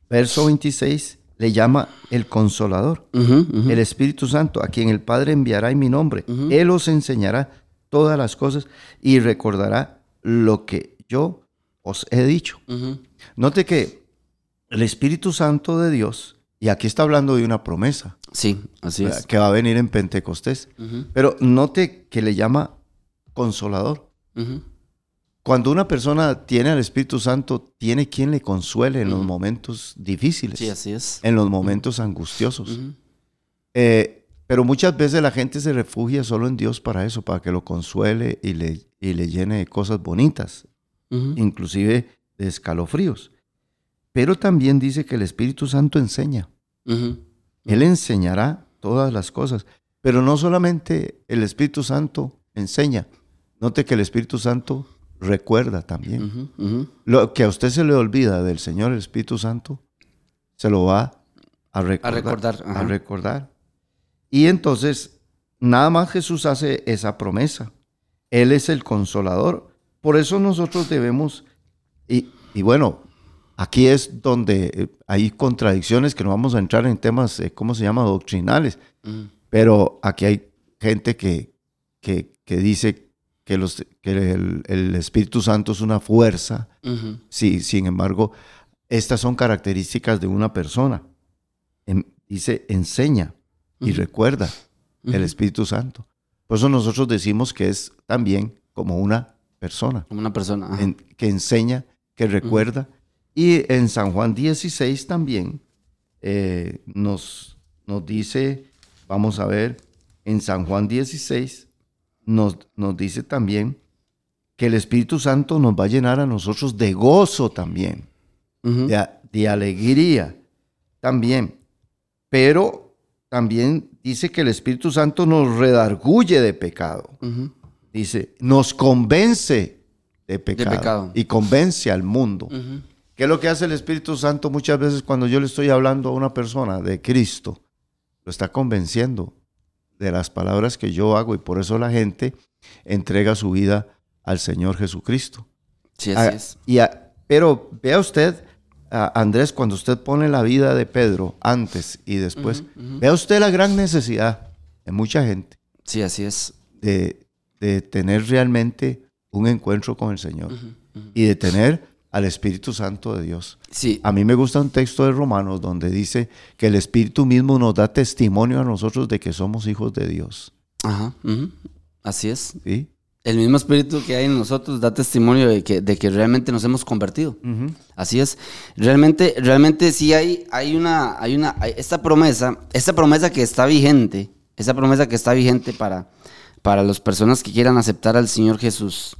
[0.09, 5.79] verso 26, le llama el consolador, el Espíritu Santo, a quien el Padre enviará en
[5.79, 6.25] mi nombre.
[6.49, 7.51] Él os enseñará
[7.89, 8.67] todas las cosas
[8.99, 11.41] y recordará lo que yo
[11.83, 12.59] os he dicho.
[13.35, 14.00] Note que
[14.71, 18.17] el Espíritu Santo de Dios, y aquí está hablando de una promesa.
[18.31, 19.27] Sí, así es.
[19.27, 20.69] Que va a venir en Pentecostés.
[21.13, 22.77] Pero note que le llama
[23.33, 24.09] consolador.
[25.43, 30.59] Cuando una persona tiene al Espíritu Santo, tiene quien le consuele en los momentos difíciles.
[30.59, 31.19] Sí, así es.
[31.23, 32.79] En los momentos angustiosos.
[33.73, 37.51] Eh, pero muchas veces la gente se refugia solo en Dios para eso, para que
[37.51, 40.67] lo consuele y le, y le llene de cosas bonitas,
[41.09, 42.07] inclusive
[42.37, 43.30] de escalofríos.
[44.11, 46.49] Pero también dice que el Espíritu Santo enseña.
[46.85, 49.65] Él enseñará todas las cosas.
[50.01, 53.07] Pero no solamente el Espíritu Santo enseña.
[53.59, 54.87] Note que el Espíritu Santo
[55.19, 56.49] recuerda también.
[57.05, 59.83] Lo que a usted se le olvida del Señor el Espíritu Santo,
[60.55, 61.23] se lo va
[61.71, 62.63] a recordar.
[62.65, 63.51] A recordar.
[64.29, 65.21] Y entonces,
[65.59, 67.71] nada más Jesús hace esa promesa.
[68.31, 69.75] Él es el consolador.
[70.01, 71.45] Por eso nosotros debemos,
[72.07, 73.03] y, y bueno,
[73.61, 77.75] Aquí es donde eh, hay contradicciones que no vamos a entrar en temas, eh, ¿cómo
[77.75, 78.79] se llama?, doctrinales.
[79.51, 81.53] Pero aquí hay gente que,
[81.99, 83.11] que, dice
[83.43, 84.31] que, los, que
[84.65, 86.69] el, Espíritu Santo es una fuerza.
[87.29, 88.31] sí, sin embargo,
[88.89, 91.03] estas son características de una persona.
[92.27, 93.35] dice, enseña
[93.79, 94.49] y recuerda
[95.03, 96.07] el Espíritu Santo.
[96.47, 100.07] Por eso nosotros decimos que es también como una persona.
[100.09, 100.95] Como una persona.
[101.15, 102.89] que enseña, que recuerda
[103.33, 105.61] y en San Juan 16 también
[106.21, 108.65] eh, nos, nos dice,
[109.07, 109.77] vamos a ver,
[110.25, 111.67] en San Juan 16
[112.25, 113.77] nos, nos dice también
[114.55, 118.07] que el Espíritu Santo nos va a llenar a nosotros de gozo también,
[118.61, 120.35] de, alegría
[120.99, 121.55] también.
[122.29, 122.95] Pero
[123.27, 127.17] también dice que el Espíritu Santo nos redarguye de pecado.
[127.91, 129.79] Dice, nos convence
[130.27, 132.47] de pecado, y convence al mundo.
[133.15, 136.09] ¿Qué es lo que hace el Espíritu Santo muchas veces cuando yo le estoy hablando
[136.09, 137.61] a una persona de Cristo?
[138.25, 139.33] Lo está convenciendo
[139.99, 142.33] de las palabras que yo hago y por eso la gente
[142.85, 143.87] entrega su vida
[144.23, 145.47] al Señor Jesucristo.
[145.97, 146.57] Sí, así Ah, es.
[146.65, 148.43] y a- pero vea usted,
[148.89, 153.75] Andrés, cuando usted pone la vida de Pedro antes y después, vea usted la gran
[153.75, 154.49] necesidad
[154.85, 156.53] de mucha gente Sí, así es.
[156.81, 157.25] de,
[157.59, 160.51] de tener realmente un encuentro con el Señor
[161.13, 163.57] y de tener al Espíritu Santo de Dios.
[163.71, 167.57] Sí, A mí me gusta un texto de Romanos donde dice que el Espíritu mismo
[167.57, 170.51] nos da testimonio a nosotros de que somos hijos de Dios.
[170.83, 171.13] ajá,
[172.03, 172.53] así es.
[172.63, 172.87] ¿sí?
[173.23, 176.63] El mismo espíritu que hay en nosotros da testimonio de que, de que realmente nos
[176.63, 177.37] hemos convertido.
[177.95, 178.37] Así es.
[178.75, 183.67] Realmente, realmente sí hay, hay una, hay una, hay esta promesa, esta promesa que está
[183.67, 186.09] vigente, esa promesa que está vigente para,
[186.63, 189.15] para las personas que quieran aceptar al Señor Jesús,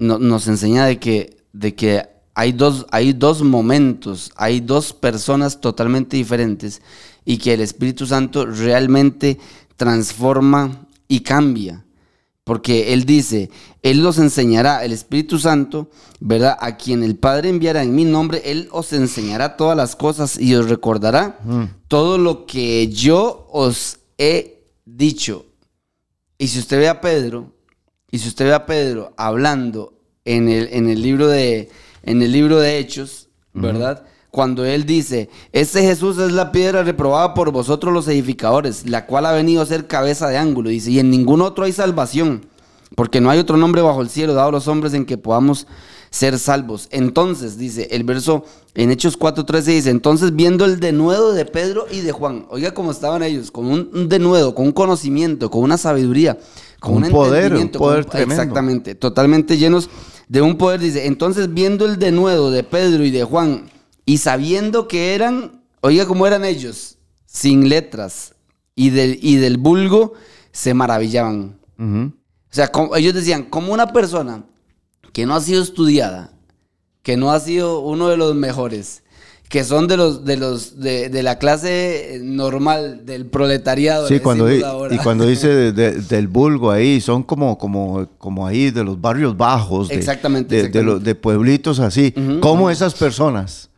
[0.00, 2.02] no- nos enseña de que, de que
[2.34, 6.82] hay dos, hay dos momentos, hay dos personas totalmente diferentes
[7.24, 9.38] y que el Espíritu Santo realmente
[9.76, 11.84] transforma y cambia.
[12.42, 13.50] Porque Él dice,
[13.82, 15.88] Él los enseñará, el Espíritu Santo,
[16.20, 16.58] ¿verdad?
[16.60, 20.54] A quien el Padre enviará en mi nombre, Él os enseñará todas las cosas y
[20.54, 21.38] os recordará
[21.88, 25.46] todo lo que yo os he dicho.
[26.36, 27.54] Y si usted ve a Pedro,
[28.10, 29.93] y si usted ve a Pedro hablando
[30.24, 31.70] en el, en el libro de
[32.04, 34.04] en el libro de Hechos, ¿verdad?
[34.30, 39.26] Cuando él dice, este Jesús es la piedra reprobada por vosotros los edificadores, la cual
[39.26, 42.46] ha venido a ser cabeza de ángulo, dice, y en ningún otro hay salvación,
[42.94, 45.66] porque no hay otro nombre bajo el cielo dado a los hombres en que podamos
[46.10, 46.88] ser salvos.
[46.90, 52.00] Entonces, dice, el verso en Hechos 4.13 dice, entonces viendo el denuedo de Pedro y
[52.00, 55.78] de Juan, oiga cómo estaban ellos, con un, un denuedo, con un conocimiento, con una
[55.78, 56.38] sabiduría,
[56.80, 58.42] con Un un, poder, un entendimiento, con poder tremendo.
[58.42, 59.88] Exactamente, totalmente llenos
[60.28, 63.70] de un poder, dice, entonces viendo el denuedo de Pedro y de Juan,
[64.06, 68.34] y sabiendo que eran, oiga cómo eran ellos, sin letras,
[68.74, 70.14] y del, y del vulgo,
[70.52, 71.58] se maravillaban.
[71.78, 74.44] O sea, como- ellos decían, como una persona
[75.12, 76.32] que no ha sido estudiada,
[77.02, 79.02] que no ha sido uno de los mejores,
[79.54, 84.08] que son de los de los de, de la clase normal del proletariado.
[84.08, 88.48] Sí, cuando, di- y cuando dice de- de- del vulgo ahí, son como, como, como
[88.48, 90.92] ahí de los barrios bajos, de, Exactamente, de, de exactamente.
[90.96, 92.12] los- de pueblitos así.
[92.40, 93.70] ¿Cómo esas personas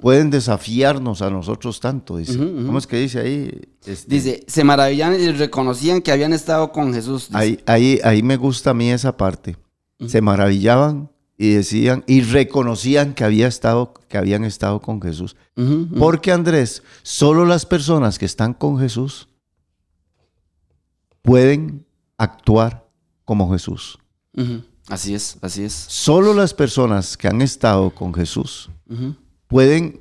[0.00, 2.16] pueden desafiarnos a nosotros tanto?
[2.16, 2.36] Dice.
[2.36, 3.60] ¿Cómo es que dice ahí?
[3.86, 7.28] Este, Dice, se maravillaban y reconocían que habían estado con Jesús.
[7.28, 7.38] dice.
[7.38, 9.56] ahí, ahí, ahí me gusta a mí esa parte.
[10.04, 11.11] Se maravillaban
[11.42, 15.34] y decían y reconocían que había estado, que habían estado con Jesús.
[15.98, 19.26] Porque Andrés, solo las personas que están con Jesús
[21.20, 21.84] pueden
[22.16, 22.88] actuar
[23.24, 23.98] como Jesús.
[24.86, 25.72] Así es, así es.
[25.72, 28.70] Solo las personas que han estado con Jesús
[29.48, 30.00] pueden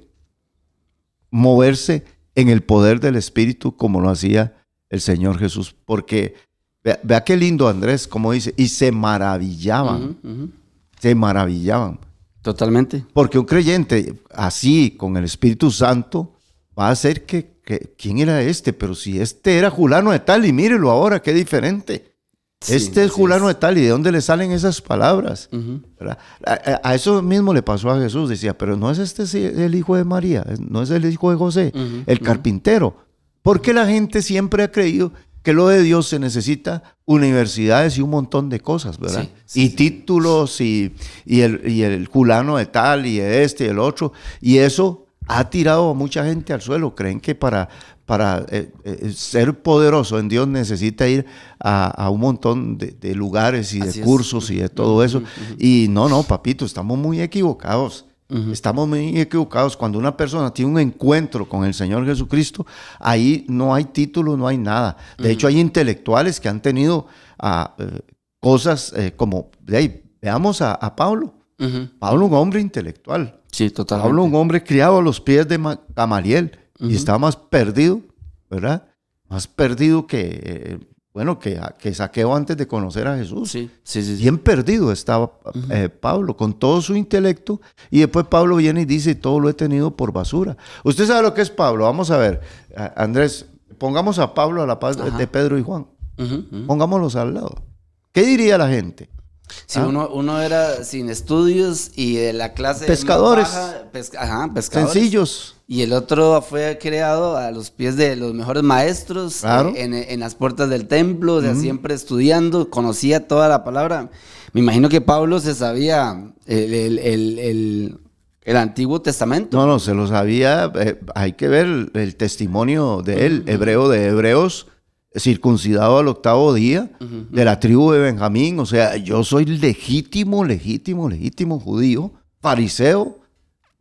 [1.31, 5.75] moverse en el poder del Espíritu como lo hacía el Señor Jesús.
[5.85, 6.35] Porque
[6.83, 10.60] vea, vea qué lindo Andrés, como dice, y se maravillaban.
[11.01, 11.99] Se maravillaban.
[12.43, 13.05] Totalmente.
[13.13, 16.33] Porque un creyente así, con el Espíritu Santo,
[16.77, 18.71] va a hacer que, que- ¿quién era este?
[18.73, 22.05] Pero si este era Julano de tal, y mírelo ahora, qué diferente.
[22.63, 23.55] Sí, este es Julano es.
[23.55, 25.49] de tal, ¿y de dónde le salen esas palabras?
[26.83, 30.03] A, eso mismo le pasó a Jesús, decía, pero no es este el hijo de
[30.03, 31.71] María, no es el hijo de José,
[32.05, 32.95] el carpintero.
[33.41, 35.11] Porque la gente siempre ha creído
[35.43, 39.23] que lo de Dios se necesita universidades y un montón de cosas, ¿verdad?
[39.23, 39.75] Sí, sí, y sí.
[39.75, 40.93] títulos y,
[41.25, 44.13] y el, y el culano de tal y este y el otro.
[44.39, 46.93] Y eso ha tirado a mucha gente al suelo.
[46.95, 47.69] Creen que para,
[48.05, 51.25] para eh, eh, ser poderoso en Dios necesita ir
[51.59, 54.05] a, a un montón de, de lugares y Así de es.
[54.05, 55.21] cursos y de todo eso.
[55.57, 58.05] Y no, no, papito, estamos muy equivocados.
[58.51, 59.75] Estamos muy equivocados.
[59.75, 62.65] Cuando una persona tiene un encuentro con el Señor Jesucristo,
[62.99, 64.95] ahí no hay título, no hay nada.
[65.17, 67.99] De hecho, hay intelectuales que han tenido ah, eh,
[68.39, 71.33] cosas eh, como, de ahí, veamos a, a Pablo.
[71.99, 73.39] Pablo, un hombre intelectual.
[73.51, 74.07] Sí, totalmente.
[74.09, 78.01] Pablo, un hombre criado a los pies de Ma- Gamaliel y estaba más perdido,
[78.49, 78.87] ¿verdad?
[79.29, 80.79] Más perdido que, eh,
[81.13, 83.51] bueno, que, que Saqueo antes de conocer a Jesús.
[83.51, 84.15] Sí, sí.
[84.15, 85.31] Bien perdido estaba
[85.69, 89.53] eh, Pablo con todo su intelecto y después Pablo viene y dice, todo lo he
[89.53, 90.55] tenido por basura.
[90.83, 91.83] Usted sabe lo que es Pablo.
[91.85, 92.41] Vamos a ver,
[92.95, 93.45] Andrés,
[93.77, 95.17] pongamos a Pablo a la paz de- Ajá.
[95.17, 95.85] de Pedro y Juan.
[96.67, 97.55] Pongámoslos al lado.
[98.13, 99.09] ¿Qué diría la gente?
[99.65, 99.87] Si ¿Ah?
[99.87, 103.45] uno, uno era sin estudios y de la clase Pescadores.
[103.45, 104.93] baja, pesca- ajá, pescadores.
[104.93, 105.55] Sencillos.
[105.67, 109.69] Y el otro fue creado a los pies de los mejores maestros, Claro.
[109.75, 114.09] eh, en, en las puertas del templo, o sea, siempre estudiando, conocía toda la palabra.
[114.53, 117.99] Me imagino que Pablo se sabía el, el- el-
[118.45, 119.55] el- Antiguo Testamento.
[119.57, 120.69] No, no, se lo sabía.
[120.75, 124.67] eh, hay que ver el, el testimonio de él, hebreo de hebreos.
[125.15, 128.59] Circuncidado al octavo día, de la tribu de Benjamín.
[128.59, 133.19] O sea, yo soy legítimo, legítimo, legítimo judío, fariseo,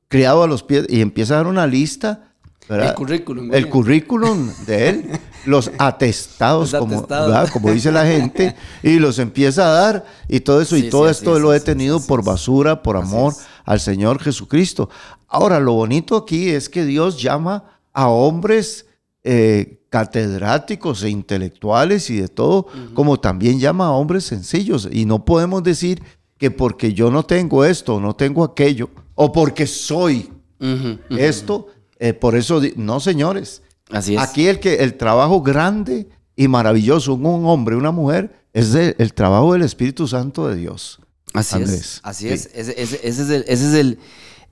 [0.08, 2.32] criado a los pies, y empieza a dar una lista.
[2.68, 2.88] ¿verdad?
[2.90, 3.54] El currículum.
[3.54, 5.10] El currículum de él,
[5.46, 7.28] los atestados, Los como, atestados.
[7.28, 7.48] ¿verdad?
[7.52, 11.06] como dice la gente, y los empieza a dar, y todo eso, Sí, y todo
[11.06, 14.88] sí, esto es, lo he tenido por basura, por amor al Señor Jesucristo.
[15.28, 18.86] Ahora, lo bonito aquí es que Dios llama a hombres
[19.22, 24.88] eh, catedráticos e intelectuales y de todo, como también llama a hombres sencillos.
[24.90, 26.02] Y no podemos decir
[26.38, 30.30] que porque yo no tengo esto, no tengo aquello, o porque soy
[31.10, 31.66] esto,
[31.98, 33.62] eh, por eso, no señores.
[33.90, 34.20] Así es.
[34.22, 38.94] Aquí el, que, el trabajo grande y maravilloso en un hombre, una mujer, es de-
[38.98, 41.00] el trabajo del Espíritu Santo de Dios.
[41.34, 41.72] Así Andrés.
[41.80, 42.00] es.
[42.02, 42.32] Así Sí.
[42.34, 42.50] es.
[42.54, 43.98] Ese, ese- ese es el, ese, es el,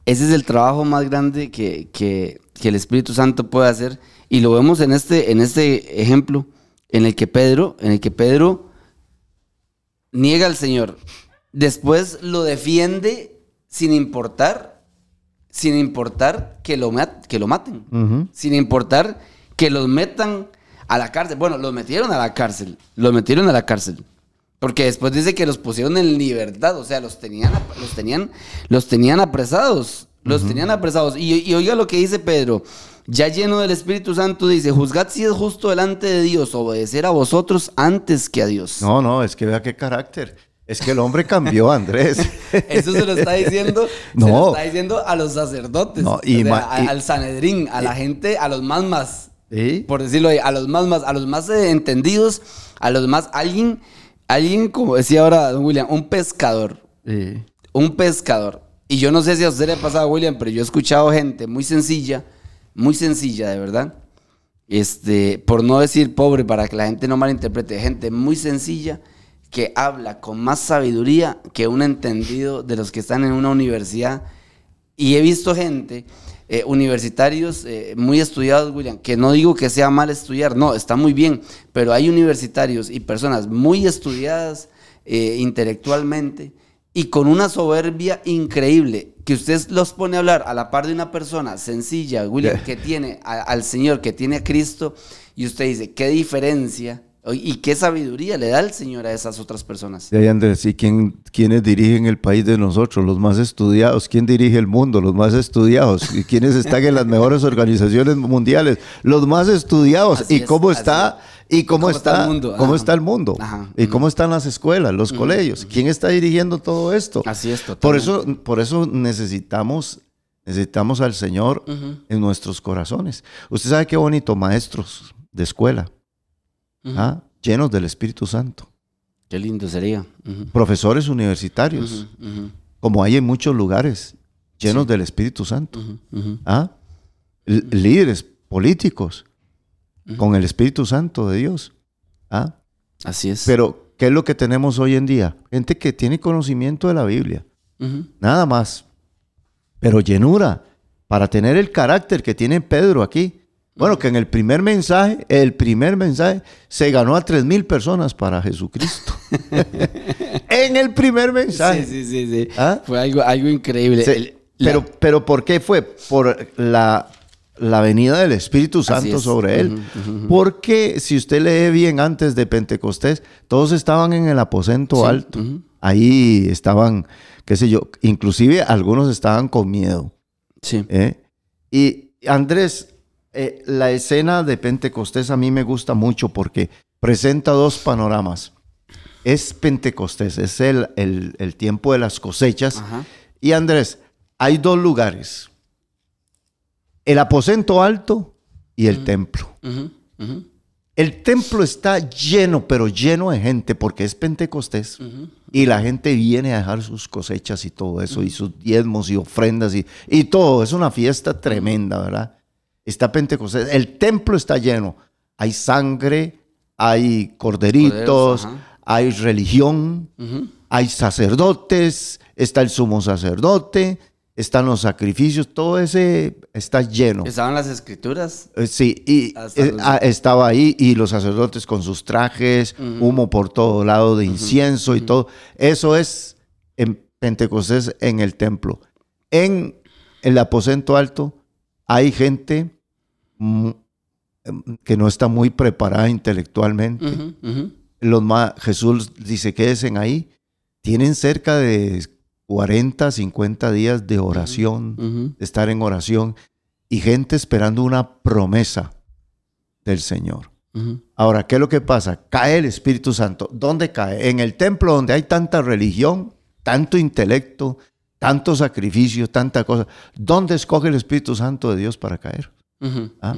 [0.07, 3.99] ese es el trabajo más grande que, que- que el Espíritu Santo puede hacer.
[4.29, 6.47] Y lo vemos en este, en este ejemplo,
[6.91, 8.71] en el que Pedro, en el que Pedro
[10.13, 10.99] niega al Señor.
[11.53, 14.83] Después lo defiende sin importar,
[15.51, 18.29] sin importar que lo, mat- que lo maten.
[18.33, 19.21] Sin importar
[19.57, 20.49] que los metan
[20.89, 21.37] a la cárcel.
[21.39, 22.79] Bueno, los metieron a la cárcel.
[22.97, 24.05] Los metieron a la cárcel.
[24.59, 26.79] Porque después dice que los pusieron en libertad.
[26.79, 28.31] O sea, los tenían, los tenían,
[28.69, 30.09] los tenían apresados.
[30.25, 31.17] Los tenían apresados.
[31.17, 32.63] Y, y oiga lo que dice Pedro.
[33.11, 37.11] Ya lleno del Espíritu Santo dice, juzgad si es justo delante de Dios obedecer a
[37.11, 38.83] vosotros antes que a Dios.
[38.83, 40.37] No, no, es que vea qué carácter.
[40.67, 42.19] Es que el hombre cambió, Andrés.
[42.69, 44.29] Eso se lo está diciendo, se No.
[44.29, 47.69] lo está diciendo a los sacerdotes, No, y o sea, ma- a- y- al Sanedrín,
[47.73, 49.31] a la gente, a los más más.
[49.51, 49.83] ¿Sí?
[49.89, 52.43] por decirlo ahí, a los más, más, a los más eh, entendidos,
[52.81, 53.81] a los más, alguien,
[54.29, 57.43] alguien, como decía ahora don William, un pescador, Sí.
[57.73, 58.61] un pescador.
[58.89, 61.11] Y yo no sé si a usted le ha pasado, William, pero yo he escuchado
[61.13, 62.25] gente muy sencilla,
[62.79, 63.95] muy sencilla, de verdad.
[64.69, 69.01] Este, por no decir pobre, para que la gente no malinterprete, gente muy sencilla
[69.51, 74.23] que habla con más sabiduría que un entendido de los que están en una universidad.
[74.97, 76.05] Y he visto gente,
[76.49, 80.95] eh, universitarios eh, muy estudiados, William, que no digo que sea mal estudiar, no, está
[80.95, 81.41] muy bien,
[81.73, 84.69] pero hay universitarios y personas muy estudiadas
[85.05, 86.53] eh, intelectualmente
[86.95, 90.93] y con una soberbia increíble, que usted los pone a hablar a la par de
[90.95, 92.65] una persona sencilla, William, Yeah.
[92.65, 94.95] que tiene a- al Señor, que tiene a Cristo,
[95.37, 97.03] y usted dice, ¿qué diferencia
[97.33, 100.11] y qué sabiduría le da el Señor a esas otras personas?
[100.13, 103.05] Y ahí, Andrés, ¿y quién, quiénes dirigen el país de nosotros?
[103.05, 104.09] Los más estudiados.
[104.09, 105.01] ¿Quién dirige el mundo?
[105.01, 106.15] Los más estudiados.
[106.15, 108.79] ¿Y quiénes están en las mejores organizaciones mundiales?
[109.03, 110.23] Los más estudiados.
[110.23, 111.19] Así ¿Y es, cómo está?
[111.49, 111.59] es.
[111.59, 112.55] ¿Y cómo, cómo está está, el mundo?
[112.57, 113.37] ¿Cómo está el mundo?
[113.41, 113.69] Ajá.
[113.77, 115.67] ¿Y cómo están las escuelas, los colegios?
[115.67, 117.23] ¿Quién está dirigiendo todo esto?
[117.27, 118.43] Así es, Por eso, totalmente.
[118.43, 120.01] por eso necesitamos,
[120.45, 121.65] necesitamos al Señor
[122.09, 123.25] en nuestros corazones.
[123.51, 125.91] Usted sabe qué bonito, maestros de escuela,
[126.85, 127.23] ¿ah?
[127.43, 128.69] llenos del Espíritu Santo.
[129.29, 130.07] Qué lindo sería.
[130.53, 132.07] Profesores universitarios,
[132.81, 134.15] como hay en muchos lugares,
[134.59, 134.89] llenos Sí.
[134.89, 135.81] del Espíritu Santo.
[136.47, 136.71] ¿ah?
[137.47, 139.25] Líderes políticos
[140.17, 141.73] con el Espíritu Santo de Dios.
[142.31, 142.55] ¿ah?
[143.05, 143.45] Así es.
[143.47, 145.37] Pero, ¿qué es lo que tenemos hoy en día?
[145.51, 147.45] Gente que tiene conocimiento de la Biblia,
[148.21, 148.85] nada más.
[149.81, 150.65] Pero llenura,
[151.07, 153.38] para tener el carácter que tiene Pedro aquí.
[153.79, 158.13] Bueno, que en el primer mensaje, el primer mensaje, se ganó a tres mil personas
[158.13, 159.15] para Jesucristo.
[160.51, 161.85] en el primer mensaje.
[161.85, 162.49] Sí, sí, sí, sí.
[162.57, 162.81] ¿Ah?
[162.85, 164.05] Fue algo, algo increíble.
[164.05, 165.83] Sí, El- la- pero, pero ¿por qué fue?
[165.83, 167.09] Por la,
[167.59, 169.23] la venida del Espíritu Santo es.
[169.23, 169.79] sobre él.
[170.29, 175.41] Porque si usted lee bien antes de Pentecostés, todos estaban en el aposento Sí, alto.
[175.81, 177.07] Ahí estaban,
[177.45, 180.13] qué sé yo, inclusive algunos estaban con miedo.
[180.61, 180.85] Sí.
[180.89, 181.23] ¿eh?
[181.71, 182.97] Y Andrés,
[183.41, 186.69] eh, la escena de Pentecostés a mí me gusta mucho porque
[187.01, 188.53] presenta dos panoramas.
[189.25, 192.79] Es Pentecostés, es el, el- el tiempo de las cosechas.
[192.79, 193.05] Ajá.
[193.41, 193.99] Y Andrés,
[194.39, 195.49] hay dos lugares.
[197.05, 198.35] El aposento alto
[198.77, 199.57] y el templo.
[200.97, 204.99] El templo está lleno, pero lleno de gente porque es Pentecostés.
[205.53, 209.17] Y la gente viene a dejar sus cosechas y todo eso, y sus diezmos y
[209.17, 210.63] ofrendas y, y todo.
[210.63, 212.38] Es una fiesta tremenda, ¿verdad?
[212.89, 213.69] Está Pentecostés.
[213.71, 214.97] El templo está lleno.
[215.37, 216.41] Hay sangre,
[216.79, 218.49] hay corderitos, Corderos,
[218.87, 220.11] hay religión,
[220.71, 223.99] hay sacerdotes, está el sumo sacerdote,
[224.37, 227.25] están los sacrificios, todo ese está lleno.
[227.27, 228.49] Estaban las escrituras.
[228.57, 233.29] Eh, Sí, y Hasta eh, ah, estaba ahí y los sacerdotes con sus trajes, humo
[233.29, 235.29] por todo lado de incienso y todo.
[235.57, 236.39] Eso es
[236.79, 238.81] en Pentecostés en el templo.
[239.31, 239.77] En
[240.23, 241.35] el aposento alto
[241.87, 242.78] hay gente
[244.85, 247.05] que no está muy preparada intelectualmente.
[248.01, 250.31] Los ma- Jesús dice, quédense ahí.
[250.83, 252.07] Tienen cerca de
[252.47, 256.35] 40, 50 días de oración, de estar en oración,
[256.89, 258.93] y gente esperando una promesa
[259.85, 260.51] del Señor.
[261.17, 262.21] Ahora, ¿qué es lo que pasa?
[262.31, 263.51] Cae el Espíritu Santo.
[263.53, 264.31] ¿Dónde cae?
[264.31, 266.33] En el templo donde hay tanta religión,
[266.63, 267.79] tanto intelecto,
[268.19, 269.87] tanto sacrificio, tanta cosa.
[270.15, 272.51] ¿Dónde escoge el Espíritu Santo de Dios para caer?
[273.21, 273.35] Ah.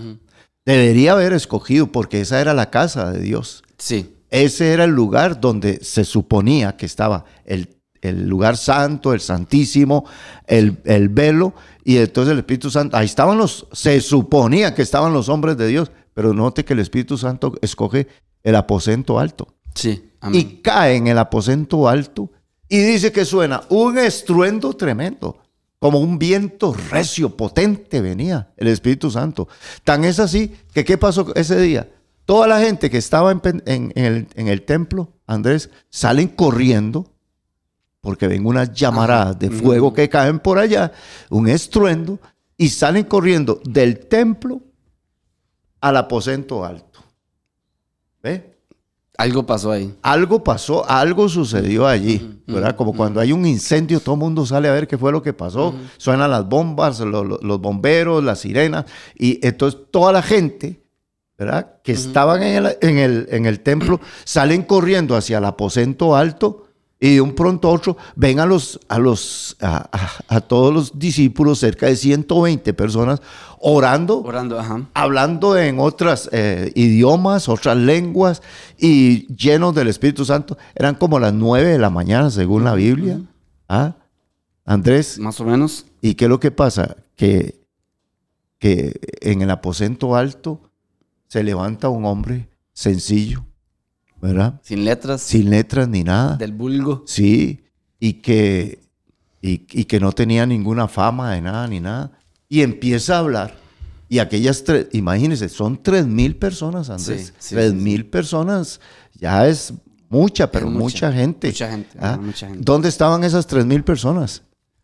[0.64, 3.62] Debería haber escogido porque esa era la casa de Dios.
[3.78, 4.16] Sí.
[4.30, 10.04] Ese era el lugar donde se suponía que estaba el, el lugar santo, el santísimo,
[10.46, 15.12] el, el velo, y entonces el Espíritu Santo, ahí estaban los, se suponía que estaban
[15.12, 18.06] los hombres de Dios, pero note que el Espíritu Santo escoge
[18.42, 20.10] el aposento alto Sí.
[20.20, 20.40] Amén.
[20.40, 22.30] y cae en el aposento alto
[22.68, 25.38] y dice que suena un estruendo tremendo,
[25.80, 29.48] como un viento recio, potente venía el Espíritu Santo.
[29.82, 31.90] Tan es así que ¿qué pasó ese día?
[32.26, 36.28] Toda la gente que estaba en, pen- en- en el, en el templo, Andrés, salen
[36.28, 37.10] corriendo
[38.02, 40.92] porque ven unas llamaradas de fuego que caen por allá,
[41.28, 42.18] un estruendo,
[42.56, 44.60] y salen corriendo del templo
[45.80, 47.00] al aposento alto.
[48.22, 48.58] ¿Ve?
[49.20, 49.94] Algo pasó ahí.
[50.02, 52.74] algo pasó, algo sucedió allí, ¿verdad?
[52.76, 55.32] Como cuando hay un incendio, todo el mundo sale a ver qué fue lo que
[55.32, 55.74] pasó.
[55.98, 58.86] Suenan las bombas, lo- lo- los bomberos, las sirenas,
[59.18, 60.82] y entonces toda la gente,
[61.38, 61.80] ¿verdad?
[61.82, 66.66] Que estaban en el, en, el, en el templo, salen corriendo hacia el aposento alto
[67.02, 70.72] y de un pronto a otro ven a los, a los, a, a- a todos
[70.74, 73.22] los discípulos, cerca de 120 personas,
[73.58, 74.86] orando Orando, ajá.
[74.94, 76.28] hablando en otros
[76.74, 78.42] idiomas, otras lenguas
[78.78, 80.58] y llenos del Espíritu Santo.
[80.74, 83.20] Eran como las nueve de la mañana, según la Biblia.
[83.68, 83.96] ¿Ah?
[84.64, 85.86] Andrés, Más o menos.
[86.02, 86.96] ¿y qué es lo que pasa?
[87.16, 87.60] Que,
[88.58, 90.60] que en el aposento alto
[91.28, 93.44] se levanta un hombre sencillo,
[94.20, 94.60] ¿verdad?
[94.62, 95.20] Sin letras.
[95.22, 96.36] Sin letras ni nada.
[96.36, 97.04] Del vulgo.
[97.06, 97.64] Sí,
[97.98, 98.80] y que,
[99.42, 102.12] y, y que no tenía ninguna fama de nada ni nada.
[102.48, 103.54] Y empieza a hablar.
[104.08, 107.32] Y aquellas tres, imagínense, son tres mil personas, Andrés.
[107.38, 107.82] Sí, tres sí, sí.
[107.82, 108.80] mil personas
[109.14, 109.72] ya es
[110.08, 111.48] mucha, pero Es mucha, mucha, gente.
[111.48, 112.18] mucha gente, ¿Ah?
[112.20, 112.62] mucha gente.
[112.64, 114.42] ¿Dónde estaban esas tres mil personas?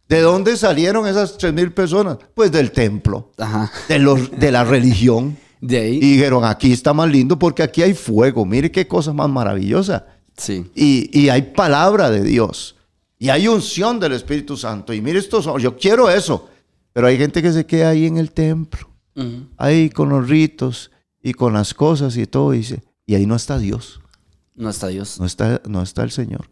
[0.09, 2.19] ¿De dónde salieron esas tres mil personas?
[2.35, 3.73] Pues del templo, Ajá.
[3.89, 5.37] de, los, de la religión.
[5.67, 5.97] De ahí.
[5.97, 8.45] Y dijeron, aquí está más lindo porque aquí hay fuego.
[8.45, 10.07] Mire qué cosa más maravillosa.
[10.37, 10.67] Sí.
[10.75, 12.77] Y, y hay palabra de Dios.
[13.19, 14.93] Y hay unción del Espíritu Santo.
[14.93, 16.49] Y mire estos, yo quiero eso.
[16.93, 18.89] Pero hay gente que se queda ahí en el templo,
[19.59, 20.91] ahí con los ritos
[21.23, 22.55] y con las cosas y todo.
[22.55, 24.01] Y, dice, y ahí no está Dios,
[24.55, 25.21] No está Dios.
[25.21, 26.49] no está, no está el Señor.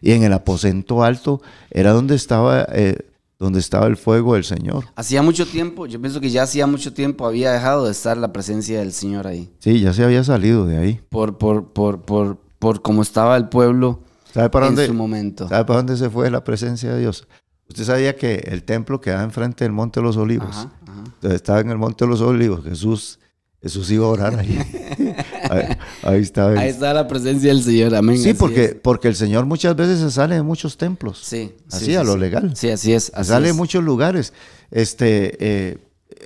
[0.00, 3.07] Y en el aposento alto era donde estaba, eh,
[3.38, 4.84] donde estaba el fuego del Señor.
[4.96, 8.32] Hacía mucho tiempo, yo pienso que ya hacía mucho tiempo había dejado de estar la
[8.32, 9.52] presencia del Señor ahí.
[9.60, 11.00] Sí, ya se había salido de ahí.
[11.08, 14.00] Por, por, por, por, por cómo estaba el pueblo
[14.32, 14.88] ¿Sabe para en dónde?
[14.88, 15.48] su momento.
[15.48, 17.28] ¿Sabe para dónde se fue la presencia de Dios?
[17.68, 20.48] Usted sabía que el templo quedaba enfrente del Monte de los Olivos.
[20.50, 21.04] Ajá, ajá.
[21.04, 22.64] Entonces, estaba en el Monte de los Olivos.
[22.64, 23.20] Jesús,
[23.62, 24.56] Jesús iba a orar ahí.
[25.50, 26.58] ahí, él.
[26.58, 28.18] Ahí está la presencia del Señor, amén.
[28.18, 31.18] sí, porque, porque el Señor muchas veces se sale de muchos templos.
[31.24, 31.54] Sí.
[31.70, 32.18] Así, sí, a sí, lo sí.
[32.20, 32.52] legal.
[32.56, 33.04] Sí, así es.
[33.04, 34.32] Se así sale de muchos lugares.
[34.70, 35.78] Este, eh,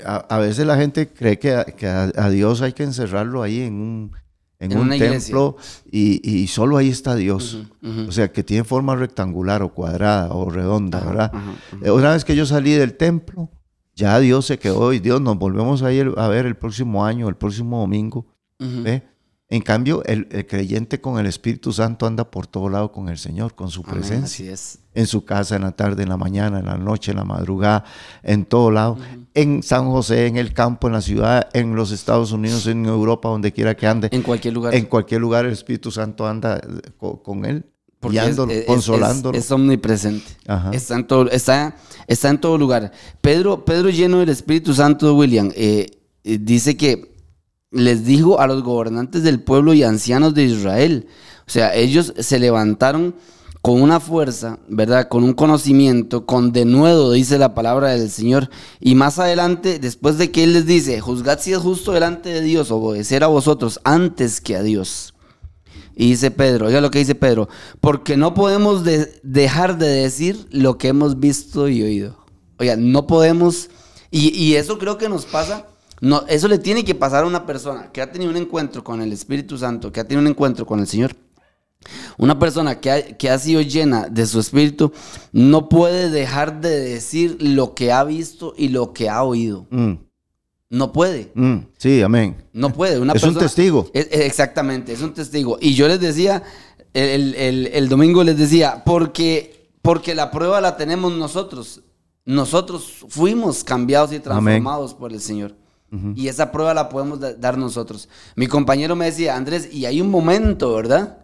[0.05, 3.43] a, a veces la gente cree que, a, que a- a Dios hay que encerrarlo
[3.43, 4.12] ahí en un,
[4.59, 5.57] en En un templo
[5.91, 7.59] y, y solo ahí está Dios.
[8.09, 11.33] O sea, que tiene forma rectangular o cuadrada o redonda, ¿verdad?
[11.83, 13.51] Eh, Una vez que yo salí del templo,
[13.95, 17.28] ya Dios se quedó y Dios nos volvemos a ir a ver el próximo año,
[17.28, 18.26] el próximo domingo.
[19.49, 23.18] En cambio, el, el creyente con el Espíritu Santo anda por todo lado con el
[23.18, 24.24] Señor, con su Amén, presencia.
[24.24, 24.78] Así es.
[24.95, 27.84] En su casa, en la tarde, en la mañana, en la noche, en la madrugada,
[28.22, 28.97] en todo lado.
[29.34, 33.28] En San José, en el campo, en la ciudad, en los Estados Unidos, en Europa,
[33.28, 34.09] donde quiera que ande.
[34.11, 34.74] En cualquier lugar.
[34.74, 37.66] En cualquier lugar el Espíritu Santo anda eh, co- con, él,
[38.09, 39.38] Es- guiándolo, es- es- consolándolo.
[39.38, 40.24] Es, omnipresente.
[40.46, 40.70] Ajá.
[40.72, 41.76] Está en, todo, está,
[42.07, 42.92] está en todo lugar.
[43.20, 45.86] Pedro, Pedro lleno del Espíritu Santo, William, eh,
[46.24, 47.12] eh, dice que
[47.70, 51.07] les dijo a los gobernantes del pueblo y ancianos de Israel.
[51.46, 53.14] O sea, ellos se levantaron
[53.62, 55.09] con una fuerza, ¿verdad?
[55.09, 58.50] Con un conocimiento, con denuedo, dice la palabra del Señor.
[58.80, 62.40] Y más adelante, después de que Él les dice, juzgad si es justo delante de
[62.42, 65.12] Dios, obedecer a vosotros antes que a Dios.
[65.95, 67.49] Y dice Pedro, oiga lo que dice Pedro,
[67.80, 72.16] porque no podemos de- dejar de decir lo que hemos visto y oído.
[72.59, 73.68] Oiga, no podemos,
[74.11, 75.66] y, eso creo que nos pasa,
[76.28, 79.12] eso le tiene que pasar a una persona que ha tenido un encuentro con el
[79.12, 81.14] Espíritu Santo, que ha tenido un encuentro con el Señor.
[82.16, 84.93] Una persona que ha, que ha sido llena de su espíritu
[85.32, 89.66] no puede dejar de decir lo que ha visto y lo que ha oído.
[89.70, 89.95] Mm.
[90.73, 91.31] No puede.
[91.35, 92.35] Mm, sí, amén.
[92.55, 92.99] No puede.
[92.99, 93.91] Una Es un testigo.
[93.93, 95.59] Es- es- exactamente, es un testigo.
[95.61, 96.43] Y yo les decía,
[96.95, 101.83] el, el- el domingo les decía, porque, porque la prueba la tenemos nosotros.
[102.25, 105.55] Nosotros fuimos cambiados y transformados por el Señor.
[106.16, 108.09] Y esa prueba la podemos da- dar nosotros.
[108.35, 111.18] Mi compañero me decía, Andrés, y hay un momento, ¿verdad?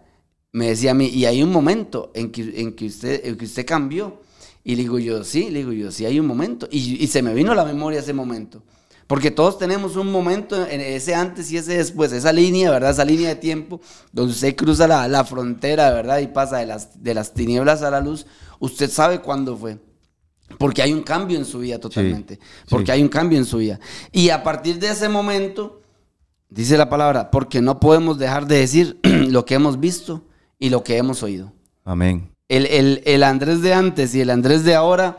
[0.53, 3.47] Me decía a mí, y hay un momento en que, en que, usted, en que
[3.47, 4.21] usted cambió.
[4.63, 6.69] Y le digo yo, sí, le digo yo, sí hay un momento.
[6.71, 8.63] Y, y se me vino a la memoria ese momento.
[9.09, 12.91] Porque todos tenemos un momento en ese antes y ese después, esa línea, ¿verdad?
[12.91, 13.81] Esa línea de tiempo
[14.13, 16.19] donde usted cruza la, la frontera, ¿verdad?
[16.21, 18.27] Y pasa de las, de las tinieblas a la luz.
[18.61, 19.79] Usted sabe cuándo fue.
[20.59, 22.39] Porque hay un cambio en su vida totalmente.
[22.69, 22.93] Porque sí.
[22.93, 23.81] hay un cambio en su vida.
[24.13, 25.81] Y a partir de ese momento,
[26.51, 30.27] dice la palabra, porque no podemos dejar de decir lo que hemos visto
[30.59, 31.53] y lo que hemos oído.
[31.85, 32.31] Amén.
[32.49, 35.17] El, el- el Andrés de antes y el Andrés de ahora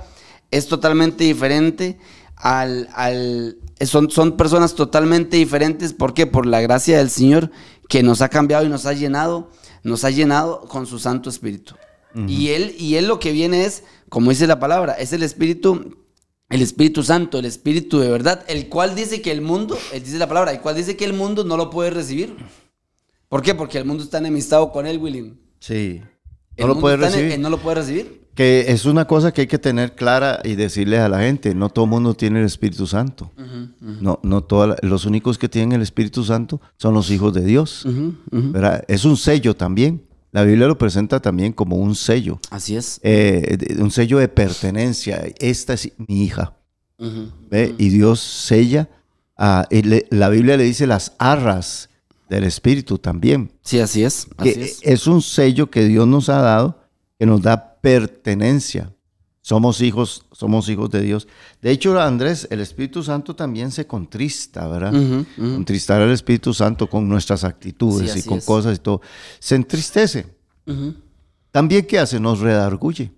[0.52, 1.98] es totalmente diferente
[2.36, 2.88] al...
[2.94, 5.94] al- son, son personas totalmente diferentes.
[5.94, 6.28] ¿Por qué?
[6.28, 7.52] Por la gracia del Señor
[7.88, 9.50] que nos ha cambiado y nos ha llenado,
[9.84, 11.76] nos ha llenado con su Santo Espíritu.
[12.28, 15.96] y, él, y Él lo que viene es, como dice la palabra, es el Espíritu,
[16.50, 20.18] el Espíritu Santo, el Espíritu de verdad, el cual dice que el mundo, él dice
[20.18, 22.36] la palabra, el cual dice que el mundo no lo puede recibir.
[23.28, 23.54] ¿Por qué?
[23.54, 25.38] Porque el mundo está enemistado con él, William.
[25.60, 26.02] Sí.
[26.56, 27.32] El No lo puede en- recibir.
[27.34, 28.19] él no lo puede recibir.
[28.40, 31.68] Que es una cosa que hay que tener clara y decirle a la gente, no
[31.70, 33.30] todo el mundo tiene el Espíritu Santo.
[34.00, 37.44] No, no toda la- los únicos que tienen el Espíritu Santo son los hijos de
[37.44, 37.86] Dios.
[38.88, 40.06] Es un sello también.
[40.32, 43.02] La Biblia lo presenta también como un sello, Así es.
[43.04, 45.22] eh, un sello de pertenencia.
[45.40, 46.54] Esta es mi hija.
[47.52, 47.76] ¿ve?
[47.78, 48.88] Y Dios sella,
[49.36, 51.90] a- y le- la Biblia le dice las arras
[52.30, 53.52] del Espíritu también.
[53.64, 54.28] Sí, así es.
[54.42, 54.80] que es.
[54.84, 56.80] es un sello que Dios nos ha dado
[57.20, 58.94] que nos da pertenencia.
[59.42, 61.28] Somos hijos, somos hijos de Dios.
[61.62, 64.94] De hecho, Andrés, el Espíritu Santo también se contrista, ¿verdad?
[64.94, 65.26] Ujú.
[65.38, 68.46] Contristar al Espíritu Santo con nuestras actitudes Sí, y con es.
[68.46, 69.02] cosas y todo.
[69.40, 70.28] Se entristece.
[71.52, 72.20] También, ¿qué hace?
[72.20, 73.12] Nos redarguye,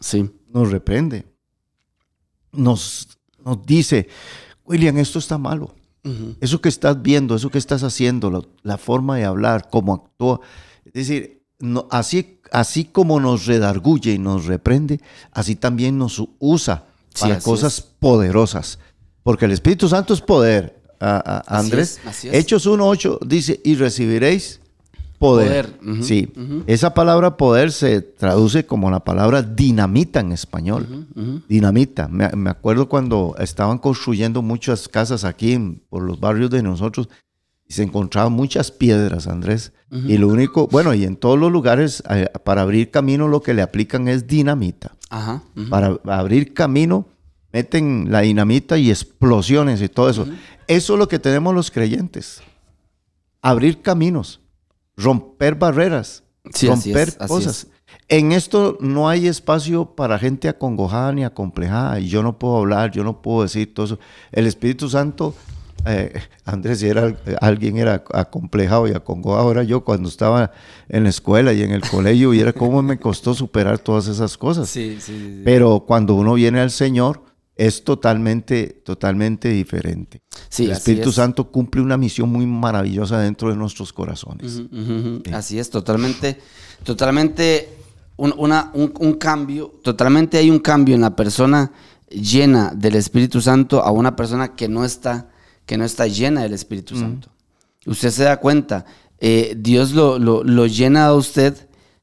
[0.00, 0.28] Sí.
[0.52, 1.26] nos reprende.
[2.52, 3.08] Nos,
[3.44, 4.08] nos dice,
[4.64, 5.74] William, esto está malo.
[6.40, 10.40] Eso que estás viendo, eso que estás haciendo, lo- la forma de hablar, cómo actúa.
[10.86, 15.00] Es decir, no- así, así como nos redarguye y nos reprende,
[15.32, 16.84] así también nos usa
[17.20, 17.84] para cosas es.
[17.98, 18.78] poderosas.
[19.22, 21.98] Porque el Espíritu Santo es poder, a- a- Así Andrés.
[22.02, 22.34] es, así es.
[22.34, 24.60] Hechos 1.8 dice, y recibiréis
[25.18, 25.78] poder.
[26.02, 26.32] Sí,
[26.68, 31.08] esa palabra poder se traduce como la palabra dinamita en español.
[31.48, 32.06] Dinamita.
[32.08, 37.08] Me, me acuerdo cuando estaban construyendo muchas casas aquí en- por los barrios de nosotros
[37.68, 39.72] y se encontraban muchas piedras, Andrés.
[39.90, 43.54] Y lo único, bueno, y en todos los lugares eh, para abrir camino lo que
[43.54, 44.94] le aplican es dinamita.
[45.08, 45.42] Ajá.
[45.70, 47.06] Para abrir camino
[47.52, 50.26] meten la dinamita y explosiones y todo eso.
[50.66, 52.42] Eso es lo que tenemos los creyentes.
[53.40, 54.40] Abrir caminos,
[54.96, 57.66] romper barreras, Sí, así romper así cosas.
[58.08, 62.00] En esto no hay espacio para gente acongojada ni acomplejada.
[62.00, 63.98] Y yo no puedo hablar, yo no puedo decir todo eso.
[64.32, 65.34] El Espíritu Santo,
[65.86, 66.12] eh,
[66.44, 70.50] Andrés, si era, alguien era acomplejado y acongojado, era yo cuando estaba
[70.88, 74.36] en la escuela y en el colegio, y era cómo me costó superar todas esas
[74.36, 74.68] cosas.
[74.68, 75.42] Sí, sí, sí, sí.
[75.44, 77.22] Pero cuando uno viene al Señor,
[77.56, 80.22] es totalmente, totalmente diferente.
[80.48, 81.16] Sí, el Espíritu es.
[81.16, 84.62] Santo cumple una misión muy maravillosa dentro de nuestros corazones.
[85.32, 86.38] Así es, totalmente,
[86.84, 87.68] totalmente
[88.16, 91.70] un, una- un- un cambio, totalmente hay un cambio en la persona
[92.10, 95.28] llena del Espíritu Santo a una persona que no está,
[95.68, 97.28] que no está llena del Espíritu Santo.
[97.86, 98.86] Usted se da cuenta,
[99.20, 101.54] eh, Dios lo, lo- lo llena a usted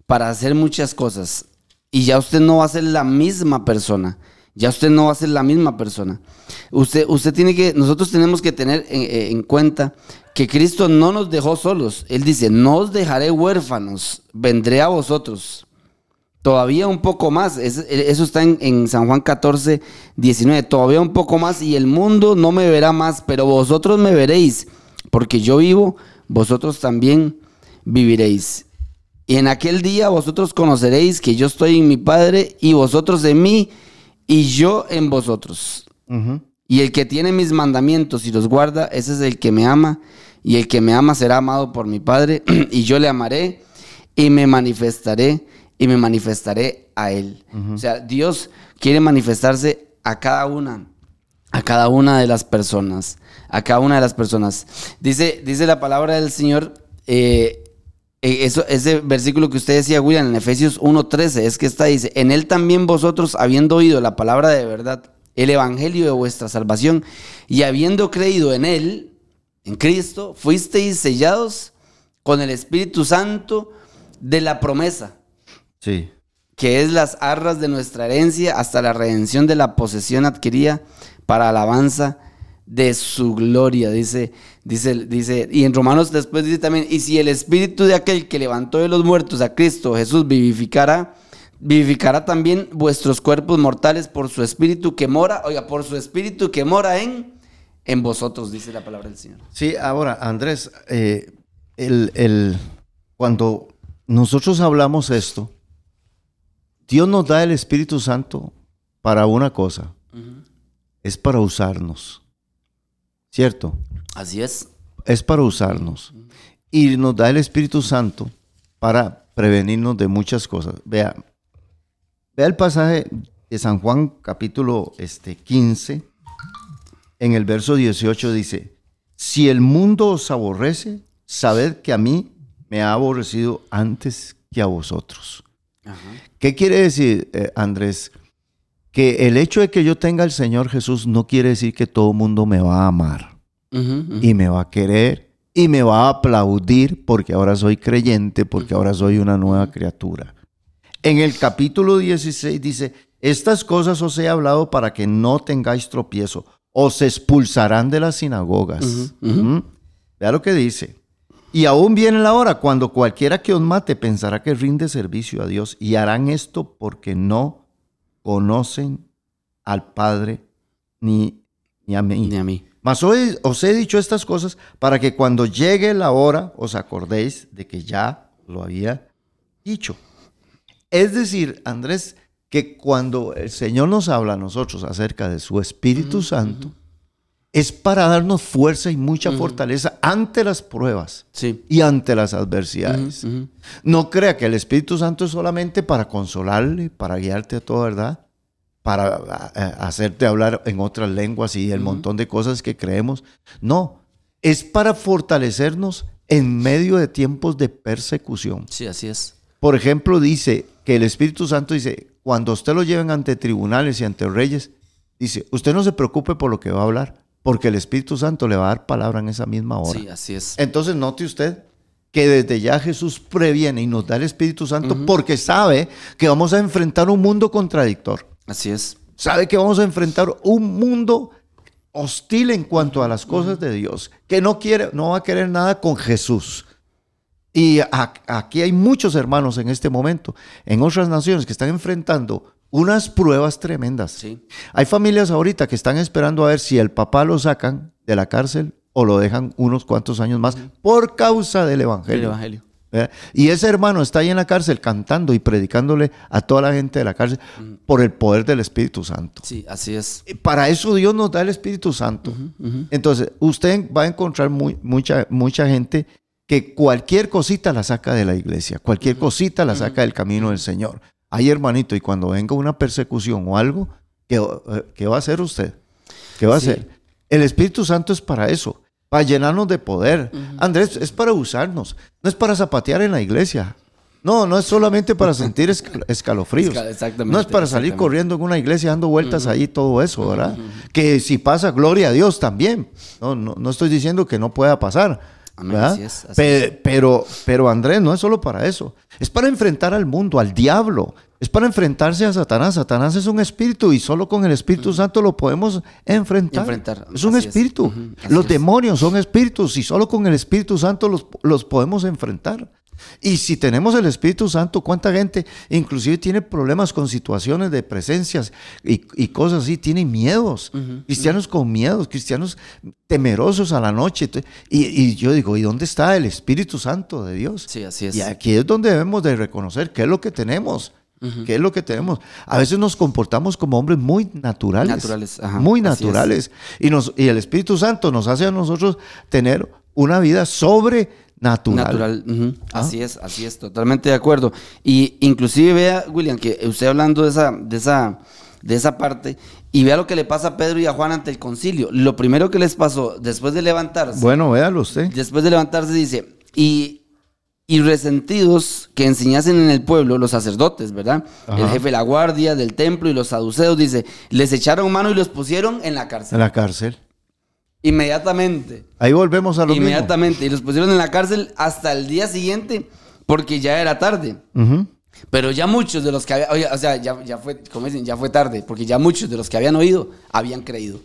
[0.05, 1.45] para hacer muchas cosas
[1.91, 4.17] y ya usted no va a ser la misma persona.
[4.53, 6.21] Ya usted no va a ser la misma persona.
[6.71, 9.93] Usted, usted tiene que, nosotros tenemos que tener en, eh, en cuenta
[10.33, 12.05] que Cristo no nos dejó solos.
[12.07, 15.64] Él dice, no os dejaré huérfanos, vendré a vosotros.
[16.45, 17.57] Todavía un poco más.
[17.57, 19.81] Es- eso está en, en San Juan 14,
[20.15, 20.61] 19.
[20.61, 24.67] Todavía un poco más y el mundo no me verá más, pero vosotros me veréis.
[25.09, 25.95] Porque yo vivo,
[26.27, 27.37] vosotros también
[27.83, 28.67] viviréis.
[29.25, 33.41] Y en aquel día vosotros conoceréis que yo estoy en mi Padre y vosotros en
[33.41, 33.69] mí
[34.27, 35.87] y yo en vosotros.
[36.67, 39.99] Y el que tiene mis mandamientos y los guarda, ese es el que me ama.
[40.43, 42.43] Y el que me ama será amado por mi Padre.
[42.71, 43.63] y yo le amaré
[44.15, 45.43] y me manifestaré
[45.77, 47.43] y me manifestaré a él.
[47.73, 48.49] O sea, Dios
[48.79, 50.87] quiere manifestarse a cada una,
[51.51, 53.17] a cada una de las personas,
[53.49, 54.67] a cada una de las personas.
[54.99, 56.73] Dice, dice la palabra del Señor,
[57.07, 57.63] eh,
[58.21, 62.11] eh, eso, ese versículo que usted decía, William, en Efesios 1.13, es que está, dice,
[62.15, 67.03] en él también vosotros, habiendo oído la palabra de verdad, el evangelio de vuestra salvación,
[67.47, 69.11] y habiendo creído en él,
[69.63, 71.73] en Cristo, fuisteis sellados
[72.23, 73.71] con el Espíritu Santo
[74.19, 75.17] de la promesa,
[75.85, 76.09] Sí.
[76.55, 80.81] que es las arras de nuestra herencia hasta la redención de la posesión adquirida
[81.27, 82.17] para alabanza
[82.65, 84.31] de su gloria, dice,
[84.63, 88.39] dice, dice, y en Romanos después dice también, y si el espíritu de aquel que
[88.39, 91.13] levantó de los muertos a Cristo Jesús vivificará,
[91.59, 96.65] vivificará también vuestros cuerpos mortales por su espíritu que mora, oiga, por su espíritu que
[96.65, 97.35] mora en,
[97.85, 99.37] en vosotros, dice la palabra del Señor.
[99.51, 101.31] Sí, ahora, Andrés, eh,
[101.77, 102.57] el, el-
[103.17, 103.67] cuando
[104.07, 105.51] nosotros hablamos esto,
[106.87, 108.53] Dios nos da el Espíritu Santo
[109.01, 109.93] para una cosa,
[111.03, 112.21] es para usarnos,
[113.31, 113.77] ¿cierto?
[114.15, 114.69] Así es.
[115.05, 116.13] Es para usarnos.
[116.71, 118.29] Y nos da el Espíritu Santo
[118.79, 120.75] para prevenirnos de muchas cosas.
[120.85, 121.15] Vea,
[122.35, 123.07] vea el pasaje
[123.49, 126.03] de San Juan capítulo este, 15,
[127.19, 128.77] en el verso 18 dice,
[129.15, 132.33] si el mundo os aborrece, sabed que a mí
[132.69, 135.44] me ha aborrecido antes que a vosotros.
[136.39, 138.11] ¿Qué quiere decir, eh, Andrés?
[138.91, 142.11] Que el hecho de que yo tenga al Señor Jesús no quiere decir que todo
[142.11, 143.37] el mundo me va a amar
[143.71, 148.73] y me va a querer y me va a aplaudir porque ahora soy creyente, porque
[148.73, 150.33] ahora soy una nueva criatura.
[151.03, 156.45] En el capítulo 16 dice, estas cosas os he hablado para que no tengáis tropiezo,
[156.71, 159.13] os expulsarán de las sinagogas.
[159.21, 159.59] ¿Mm?
[160.19, 160.95] Vea lo que dice.
[161.55, 165.47] Y aún viene la hora cuando cualquiera que os mate pensará que rinde servicio a
[165.47, 167.69] Dios y harán esto porque no
[168.23, 169.07] conocen
[169.63, 170.43] al Padre
[170.99, 171.45] ni,
[171.85, 172.27] ni a mí.
[172.27, 172.65] Ni a mí.
[172.81, 177.47] Mas hoy os he dicho estas cosas para que cuando llegue la hora os acordéis
[177.53, 179.07] de que ya lo había
[179.63, 179.95] dicho.
[180.91, 182.17] Es decir, Andrés,
[182.49, 186.73] que cuando el Señor nos habla a nosotros acerca de su Espíritu Santo,
[187.55, 191.63] es para darnos fuerza y mucha fortaleza ante las pruebas Sí.
[191.69, 193.25] y ante las adversidades.
[193.81, 198.19] No crea que el Espíritu Santo es solamente para consolarle, para guiarte a toda verdad,
[198.83, 203.23] para a- a- hacerte hablar en otras lenguas y el montón de cosas que creemos.
[203.61, 204.01] No,
[204.41, 208.65] es para fortalecernos en medio de tiempos de persecución.
[208.69, 209.35] Sí, así es.
[209.61, 214.03] Por ejemplo, dice que el Espíritu Santo dice, cuando usted lo lleven ante tribunales y
[214.03, 214.71] ante reyes,
[215.19, 218.47] dice, usted no se preocupe por lo que va a hablar, porque el Espíritu Santo
[218.47, 219.99] le va a dar palabra en esa misma hora.
[219.99, 220.55] Sí, así es.
[220.57, 221.59] Entonces note usted
[222.11, 225.87] que desde ya Jesús previene y nos da el Espíritu Santo porque sabe
[226.17, 228.27] que vamos a enfrentar un mundo contradictor.
[228.47, 228.97] Así es.
[229.15, 231.29] Sabe que vamos a enfrentar un mundo
[231.91, 235.47] hostil en cuanto a las cosas de Dios, que no quiere, no va a querer
[235.47, 236.65] nada con Jesús.
[237.53, 240.33] Y a- aquí hay muchos hermanos en este momento,
[240.65, 244.11] en otras naciones, que están enfrentando unas pruebas tremendas.
[244.11, 244.45] Sí.
[244.73, 248.25] Hay familias ahorita que están esperando a ver si el papá lo sacan de la
[248.27, 252.27] cárcel o lo dejan unos cuantos años más por causa del El evangelio.
[252.29, 252.61] Evangelio.
[252.91, 253.11] ¿verdad?
[253.33, 256.99] Y ese hermano está ahí en la cárcel cantando y predicándole a toda la gente
[256.99, 257.39] de la cárcel
[257.85, 259.41] por el poder del Espíritu Santo.
[259.45, 260.23] Sí, así es.
[260.41, 262.33] Para eso Dios nos da el Espíritu Santo.
[262.91, 266.07] Entonces, usted va a encontrar muy- mucha, mucha gente
[266.47, 270.59] que cualquier cosita la saca de la iglesia, cualquier cosita la saca del camino del
[270.59, 271.01] Señor.
[271.35, 273.89] Ay, hermanito, y cuando venga una persecución o algo,
[274.27, 275.73] ¿qué, eh, qué va a hacer usted?
[276.39, 276.87] ¿Qué va a hacer?
[277.29, 280.31] El Espíritu Santo es para eso, para llenarnos de poder.
[280.57, 283.75] Andrés, es para usarnos, no es para zapatear en la iglesia.
[284.23, 286.75] No, no es solamente para sentir escal- escalofríos.
[286.75, 290.57] Exactamente, No es para salir corriendo en una iglesia dando vueltas ahí, todo eso, ¿verdad?
[290.93, 292.89] Que si pasa, gloria a Dios también.
[293.21, 295.34] No, no, no estoy diciendo que no pueda pasar.
[295.57, 298.93] Así es, así Pe- Pero, pero Andrés, no es solo para eso.
[299.19, 301.15] Es para enfrentar al mundo, al diablo.
[301.39, 302.75] Es para enfrentarse a Satanás.
[302.75, 306.61] Satanás es un espíritu y solo con el Espíritu Santo lo podemos enfrentar.
[306.63, 307.45] Enfrentar, Es un es.
[307.45, 307.91] espíritu.
[308.29, 312.71] Los demonios son espíritus y solo con el Espíritu Santo los, los podemos enfrentar.
[313.21, 318.53] Y si tenemos el Espíritu Santo, ¿cuánta gente inclusive tiene problemas con situaciones de presencias
[318.83, 319.77] y, y cosas así?
[319.77, 320.71] Tiene miedos.
[321.05, 322.57] cristianos con miedos, cristianos
[323.07, 324.29] temerosos a la noche.
[324.69, 327.65] Y, y yo digo, ¿y dónde está el Espíritu Santo de Dios?
[327.67, 328.15] Sí, así es.
[328.15, 330.93] Y aquí es donde debemos de reconocer qué es lo que tenemos.
[331.45, 332.19] ¿Qué es lo que tenemos?
[332.45, 334.95] A veces nos comportamos como hombres muy naturales.
[334.95, 336.51] Naturales, ajá, muy naturales.
[336.79, 341.24] Y, nos, y el Espíritu Santo nos hace a nosotros tener una vida sobrenatural.
[341.39, 342.23] Natural.
[342.73, 342.79] Ah.
[342.79, 344.51] Así es, así es, totalmente de acuerdo.
[344.83, 348.19] Y inclusive vea, William, que usted hablando de esa, de esa,
[348.61, 349.37] de esa parte,
[349.71, 351.89] y vea lo que le pasa a Pedro y a Juan ante el concilio.
[351.91, 355.11] Lo primero que les pasó después de levantarse, Bueno, véalo usted.
[355.13, 357.01] después de levantarse dice, y
[357.67, 361.23] y resentidos que enseñasen en el pueblo los sacerdotes, ¿verdad?
[361.47, 365.15] El jefe de la guardia del templo y los saduceos, dice, les echaron mano y
[365.15, 366.35] los pusieron en la cárcel.
[366.35, 366.97] En la cárcel.
[367.85, 368.83] Inmediatamente.
[368.97, 370.43] Ahí volvemos a lo Inmediatamente.
[370.43, 372.89] Y los pusieron en la cárcel hasta el día siguiente
[373.27, 374.37] porque ya era tarde.
[375.29, 378.03] Pero ya muchos de los que habían, oye, o sea, ya, ya fue, como dicen,
[378.03, 380.99] ya fue tarde, porque ya muchos de los que habían oído habían creído.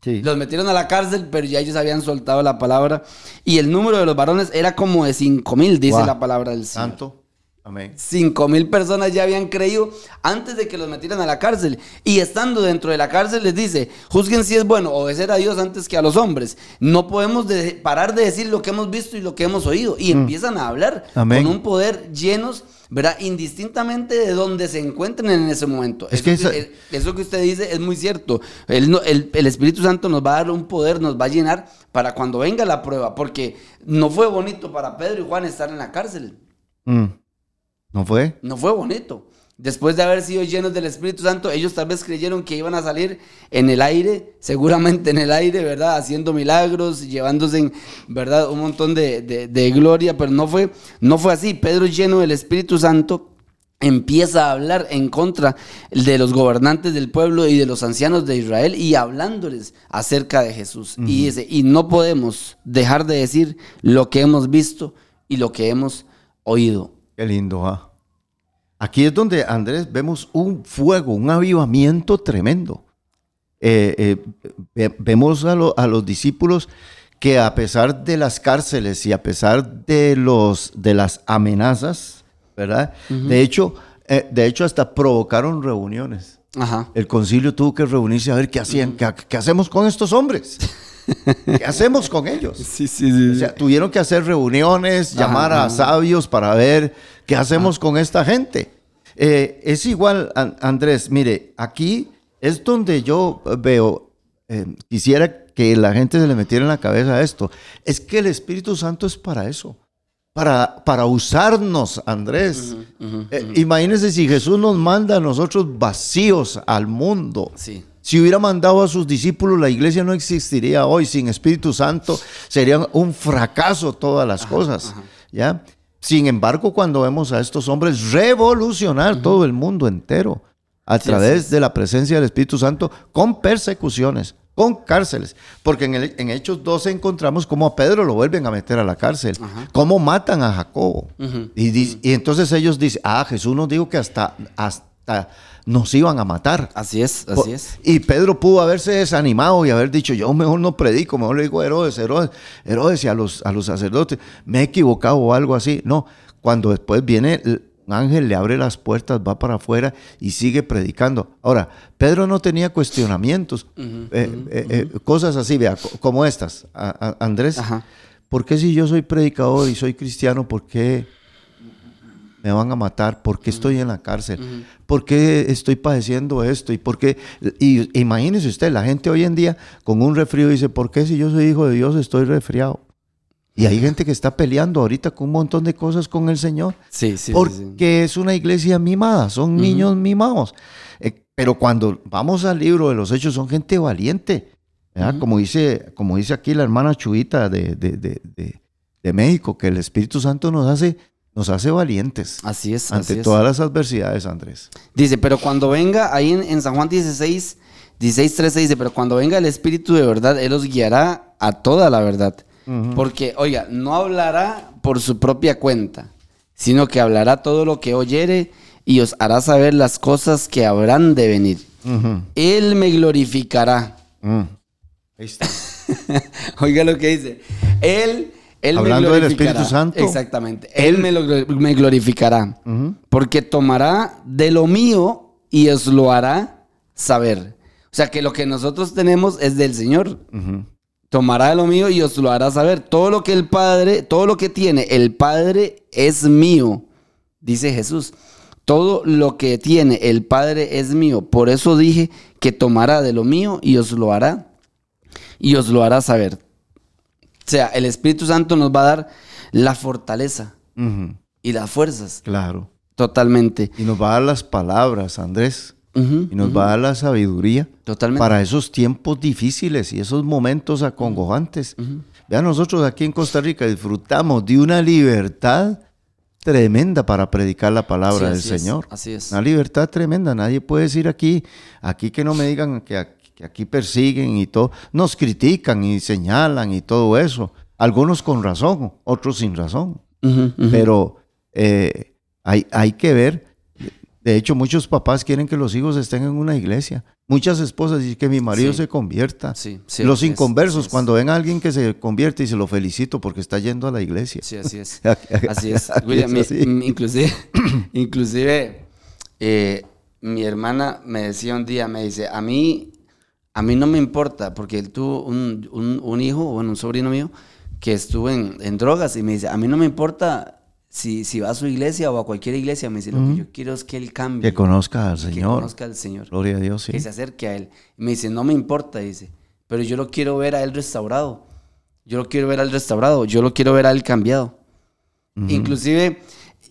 [0.00, 0.22] Sí.
[0.22, 3.02] Los metieron a la cárcel, pero ya ellos habían soltado la palabra.
[3.44, 6.64] Y el número de los varones era como de cinco mil, dice la palabra del
[6.64, 6.88] Señor.
[6.88, 7.23] Santo.
[7.66, 7.94] Amén.
[7.96, 9.88] Cinco mil personas ya habían creído
[10.22, 11.78] antes de que los metieran a la cárcel.
[12.04, 15.56] Y estando dentro de la cárcel les dice, juzguen si es bueno obedecer a Dios
[15.58, 16.58] antes que a los hombres.
[16.78, 19.96] No podemos de- parar de decir lo que hemos visto y lo que hemos oído.
[19.98, 21.18] Y empiezan a hablar Mm.
[21.18, 21.42] Amén.
[21.44, 23.16] con un poder llenos, ¿verdad?
[23.20, 26.06] Indistintamente de donde se encuentren en ese momento.
[26.10, 28.42] Es eso, que esa- eso que usted dice es muy cierto.
[28.68, 32.14] El- el Espíritu Santo nos va a dar un poder, nos va a llenar para
[32.14, 33.14] cuando venga la prueba.
[33.14, 33.56] Porque
[33.86, 36.36] no fue bonito para Pedro y Juan estar en la cárcel.
[36.84, 37.04] Mm.
[37.94, 38.38] ¿No fue?
[38.42, 39.26] No fue bonito.
[39.56, 42.82] Después de haber sido llenos del Espíritu Santo, ellos tal vez creyeron que iban a
[42.82, 43.20] salir
[43.52, 45.96] en el aire, seguramente en el aire, ¿verdad?
[45.96, 47.72] Haciendo milagros, llevándose, en,
[48.08, 48.50] ¿verdad?
[48.50, 50.70] Un montón de, de- de gloria, pero no fue,
[51.00, 51.54] no fue así.
[51.54, 53.30] Pedro lleno del Espíritu Santo
[53.78, 55.54] empieza a hablar en contra
[55.92, 60.52] de los gobernantes del pueblo y de los ancianos de Israel y hablándoles acerca de
[60.52, 60.96] Jesús.
[60.98, 64.94] Y dice, y no podemos dejar de decir lo que hemos visto
[65.28, 66.06] y lo que hemos
[66.42, 66.93] oído.
[67.16, 67.90] Qué lindo, ¿ah?
[68.78, 72.84] Aquí es donde, Andrés, vemos un fuego, un avivamiento tremendo.
[73.60, 74.24] Eh, eh,
[74.74, 76.68] ve- vemos a, lo- a los discípulos
[77.18, 82.24] que a pesar de las cárceles y a pesar de, los, de las amenazas,
[82.56, 82.92] ¿verdad?
[83.08, 83.74] De hecho,
[84.06, 86.40] eh, de hecho hasta provocaron reuniones.
[86.56, 86.90] Ajá.
[86.94, 90.58] El concilio tuvo que reunirse a ver qué hacían, qué, qué hacemos con estos hombres,
[91.58, 92.58] qué hacemos con ellos.
[92.58, 93.30] Sí, sí, sí.
[93.30, 95.70] O sea, tuvieron que hacer reuniones, llamar a ajá.
[95.70, 96.94] sabios para ver
[97.26, 98.70] qué hacemos con esta gente.
[99.16, 102.08] Eh, es igual, An- Andrés, mire, aquí
[102.40, 104.10] es donde yo veo,
[104.48, 107.50] eh, quisiera que la gente se le metiera en la cabeza esto,
[107.84, 109.76] es que el Espíritu Santo es para eso,
[110.34, 112.74] para, para usarnos, Andrés.
[113.30, 117.52] Eh, Imagínense si Jesús nos manda a nosotros vacíos al mundo.
[117.54, 117.84] Sí.
[118.06, 121.06] Si hubiera mandado a sus discípulos, la iglesia no existiría hoy.
[121.06, 124.94] Sin Espíritu Santo serían un fracaso todas las cosas.
[125.32, 125.64] ¿ya?
[126.00, 130.42] Sin embargo, cuando vemos a estos hombres revolucionar todo el mundo entero
[130.84, 135.34] a Sí, través de la presencia del Espíritu Santo, con persecuciones, con cárceles.
[135.62, 138.84] Porque en, el- en Hechos 12 encontramos cómo a Pedro lo vuelven a meter a
[138.84, 139.38] la cárcel,
[139.72, 141.08] cómo matan a Jacobo.
[141.56, 145.30] y, y entonces ellos dicen, ah, Jesús nos dijo que hasta, hasta
[145.66, 146.70] nos iban a matar.
[146.74, 147.78] Así es, así es.
[147.82, 151.60] Y Pedro pudo haberse desanimado y haber dicho, yo mejor no predico, mejor le digo
[151.60, 152.30] a Herodes, Herodes,
[152.64, 155.80] Herodes y a los, a los sacerdotes, me he equivocado o algo así.
[155.84, 156.06] No,
[156.40, 157.40] cuando después viene
[157.86, 161.36] un ángel, le abre las puertas, va para afuera y sigue predicando.
[161.42, 164.08] Ahora, Pedro no tenía cuestionamientos, eh,
[164.50, 166.66] eh, eh, cosas así, vea, co- como estas.
[166.74, 167.84] A- a- Andrés, Ajá.
[168.28, 171.06] ¿por qué si yo soy predicador y soy cristiano, por qué
[172.44, 173.22] me van a matar?
[173.22, 174.64] ¿Por qué estoy en la cárcel?
[174.86, 176.72] ¿Por qué estoy padeciendo esto?
[176.74, 177.16] ¿Y por qué?
[177.58, 181.16] Y imagínese usted, la gente hoy en día con un resfrío dice, ¿por qué si
[181.16, 182.80] yo soy hijo de Dios estoy resfriado?
[183.56, 186.74] Y hay gente que está peleando ahorita con un montón de cosas con el Señor.
[186.90, 188.04] Sí, sí, porque sí.
[188.04, 190.54] es una iglesia mimada, son niños mimados.
[191.00, 194.50] Eh, pero cuando vamos al libro de los hechos, son gente valiente.
[195.18, 198.60] como, dice, como dice aquí la hermana Chuita de, de- de-
[199.02, 200.96] de México, que el Espíritu Santo nos hace,
[201.34, 203.24] nos hace valientes Así es, ante así es.
[203.24, 204.70] todas las adversidades, Andrés.
[204.94, 207.56] Dice, pero cuando venga, ahí en, en San Juan 16,
[207.98, 211.90] 16, 13 dice, pero cuando venga el Espíritu de verdad, Él os guiará a toda
[211.90, 212.36] la verdad.
[212.94, 216.12] Porque, oiga, no hablará por su propia cuenta,
[216.54, 218.52] sino que hablará todo lo que oyere
[218.86, 221.58] y os hará saber las cosas que habrán de venir.
[222.34, 223.96] Él me glorificará.
[224.22, 224.40] Mm.
[225.18, 225.46] Ahí está.
[226.60, 227.40] Oiga lo que dice.
[227.82, 228.32] Él,
[228.64, 229.50] él Hablando me del glorificará.
[229.50, 229.98] Espíritu Santo.
[230.04, 230.68] Exactamente.
[230.74, 232.60] Él me, lo gl- me glorificará.
[233.08, 237.56] Porque tomará de lo mío y os lo hará saber.
[237.84, 240.18] O sea que lo que nosotros tenemos es del Señor.
[241.08, 242.80] Tomará de lo mío y os lo hará saber.
[242.80, 246.82] Todo lo que el Padre, todo lo que tiene el Padre es mío,
[247.40, 248.14] dice Jesús.
[248.64, 251.20] Todo lo que tiene el Padre es mío.
[251.22, 252.10] Por eso dije
[252.40, 254.48] que tomará de lo mío y os lo hará
[255.38, 256.38] y os lo hará saber.
[257.46, 259.08] O sea, el Espíritu Santo nos va a dar
[259.52, 260.54] la fortaleza
[261.42, 262.70] y las fuerzas Claro.
[262.94, 263.70] totalmente.
[263.78, 265.74] Y nos va a dar las palabras, Andrés.
[265.96, 268.18] Y nos va a dar la sabiduría Totalmente.
[268.18, 271.76] para esos tiempos difíciles y esos momentos acongojantes.
[272.28, 275.78] Vean, nosotros aquí en Costa Rica disfrutamos de una libertad
[276.42, 278.86] tremenda para predicar la palabra Sí, del así es, Señor.
[278.90, 279.30] así es.
[279.32, 280.34] Una libertad tremenda.
[280.34, 281.44] Nadie puede decir aquí,
[281.80, 284.70] aquí que no me digan que aquí, que aquí persiguen y todo.
[284.92, 287.52] Nos critican y señalan y todo eso.
[287.76, 290.00] Algunos con razón, otros sin razón.
[290.70, 291.16] Pero
[291.52, 293.46] eh, hay, hay que ver.
[294.22, 297.04] De hecho, muchos papás quieren que los hijos estén en una iglesia.
[297.26, 298.78] Muchas esposas dicen que mi marido Sí.
[298.78, 299.54] se convierta.
[299.54, 300.90] Sí, sí, los inconversos, es.
[300.90, 303.90] cuando ven a alguien que se convierte y se lo felicito porque está yendo a
[303.90, 304.40] la iglesia.
[304.42, 305.02] Sí, así es.
[305.48, 305.90] Así es.
[306.06, 306.66] William, es mi- así.
[306.66, 307.32] mi- inclusive,
[307.92, 308.84] inclusive
[309.40, 309.82] eh,
[310.20, 312.92] mi hermana me decía un día, me dice, a mí,
[313.54, 317.08] a mí no me importa, porque él tuvo un, un- un hijo, bueno, un sobrino
[317.10, 317.30] mío,
[317.80, 321.40] que estuvo en, en drogas y me dice, a mí no me importa si, si
[321.40, 323.84] va a su iglesia o a cualquier iglesia, me dice, lo que yo quiero es
[323.84, 324.50] que él cambie.
[324.50, 325.54] Que conozca al que Señor.
[325.56, 326.28] conozca al Señor.
[326.30, 326.92] Gloria a Dios, sí.
[326.92, 327.68] Que se acerque a él.
[327.98, 329.30] Y me dice, no me importa, dice,
[329.66, 331.46] pero yo lo quiero ver a él restaurado.
[332.04, 333.24] Yo lo quiero ver a él restaurado.
[333.24, 334.58] Yo lo quiero ver a él cambiado.
[335.48, 336.20] Inclusive,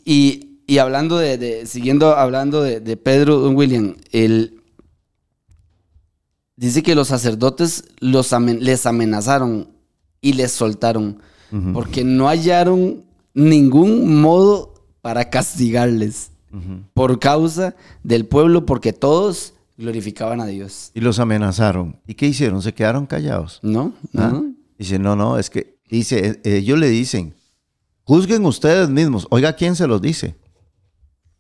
[0.06, 4.62] y, y hablando de, de- siguiendo hablando de, de Pedro Don William, él
[6.56, 9.70] dice que los sacerdotes los amen- les amenazaron
[10.22, 11.20] y les soltaron
[11.74, 13.04] porque no hallaron
[13.36, 16.32] ningún modo para castigarles
[16.96, 20.90] por causa del pueblo, porque todos glorificaban a Dios.
[20.96, 22.00] Y los amenazaron.
[22.08, 22.62] ¿Y qué hicieron?
[22.62, 23.60] Se quedaron callados.
[23.62, 23.94] ¿No?
[24.12, 24.22] ¿No?
[24.24, 24.30] ¿Ah?
[24.34, 24.54] ¿No?
[24.80, 27.36] Dice, no, no, es que, dice, eh, ellos le dicen,
[28.04, 29.28] juzguen ustedes mismos.
[29.30, 30.36] Oiga, ¿quién se los dice?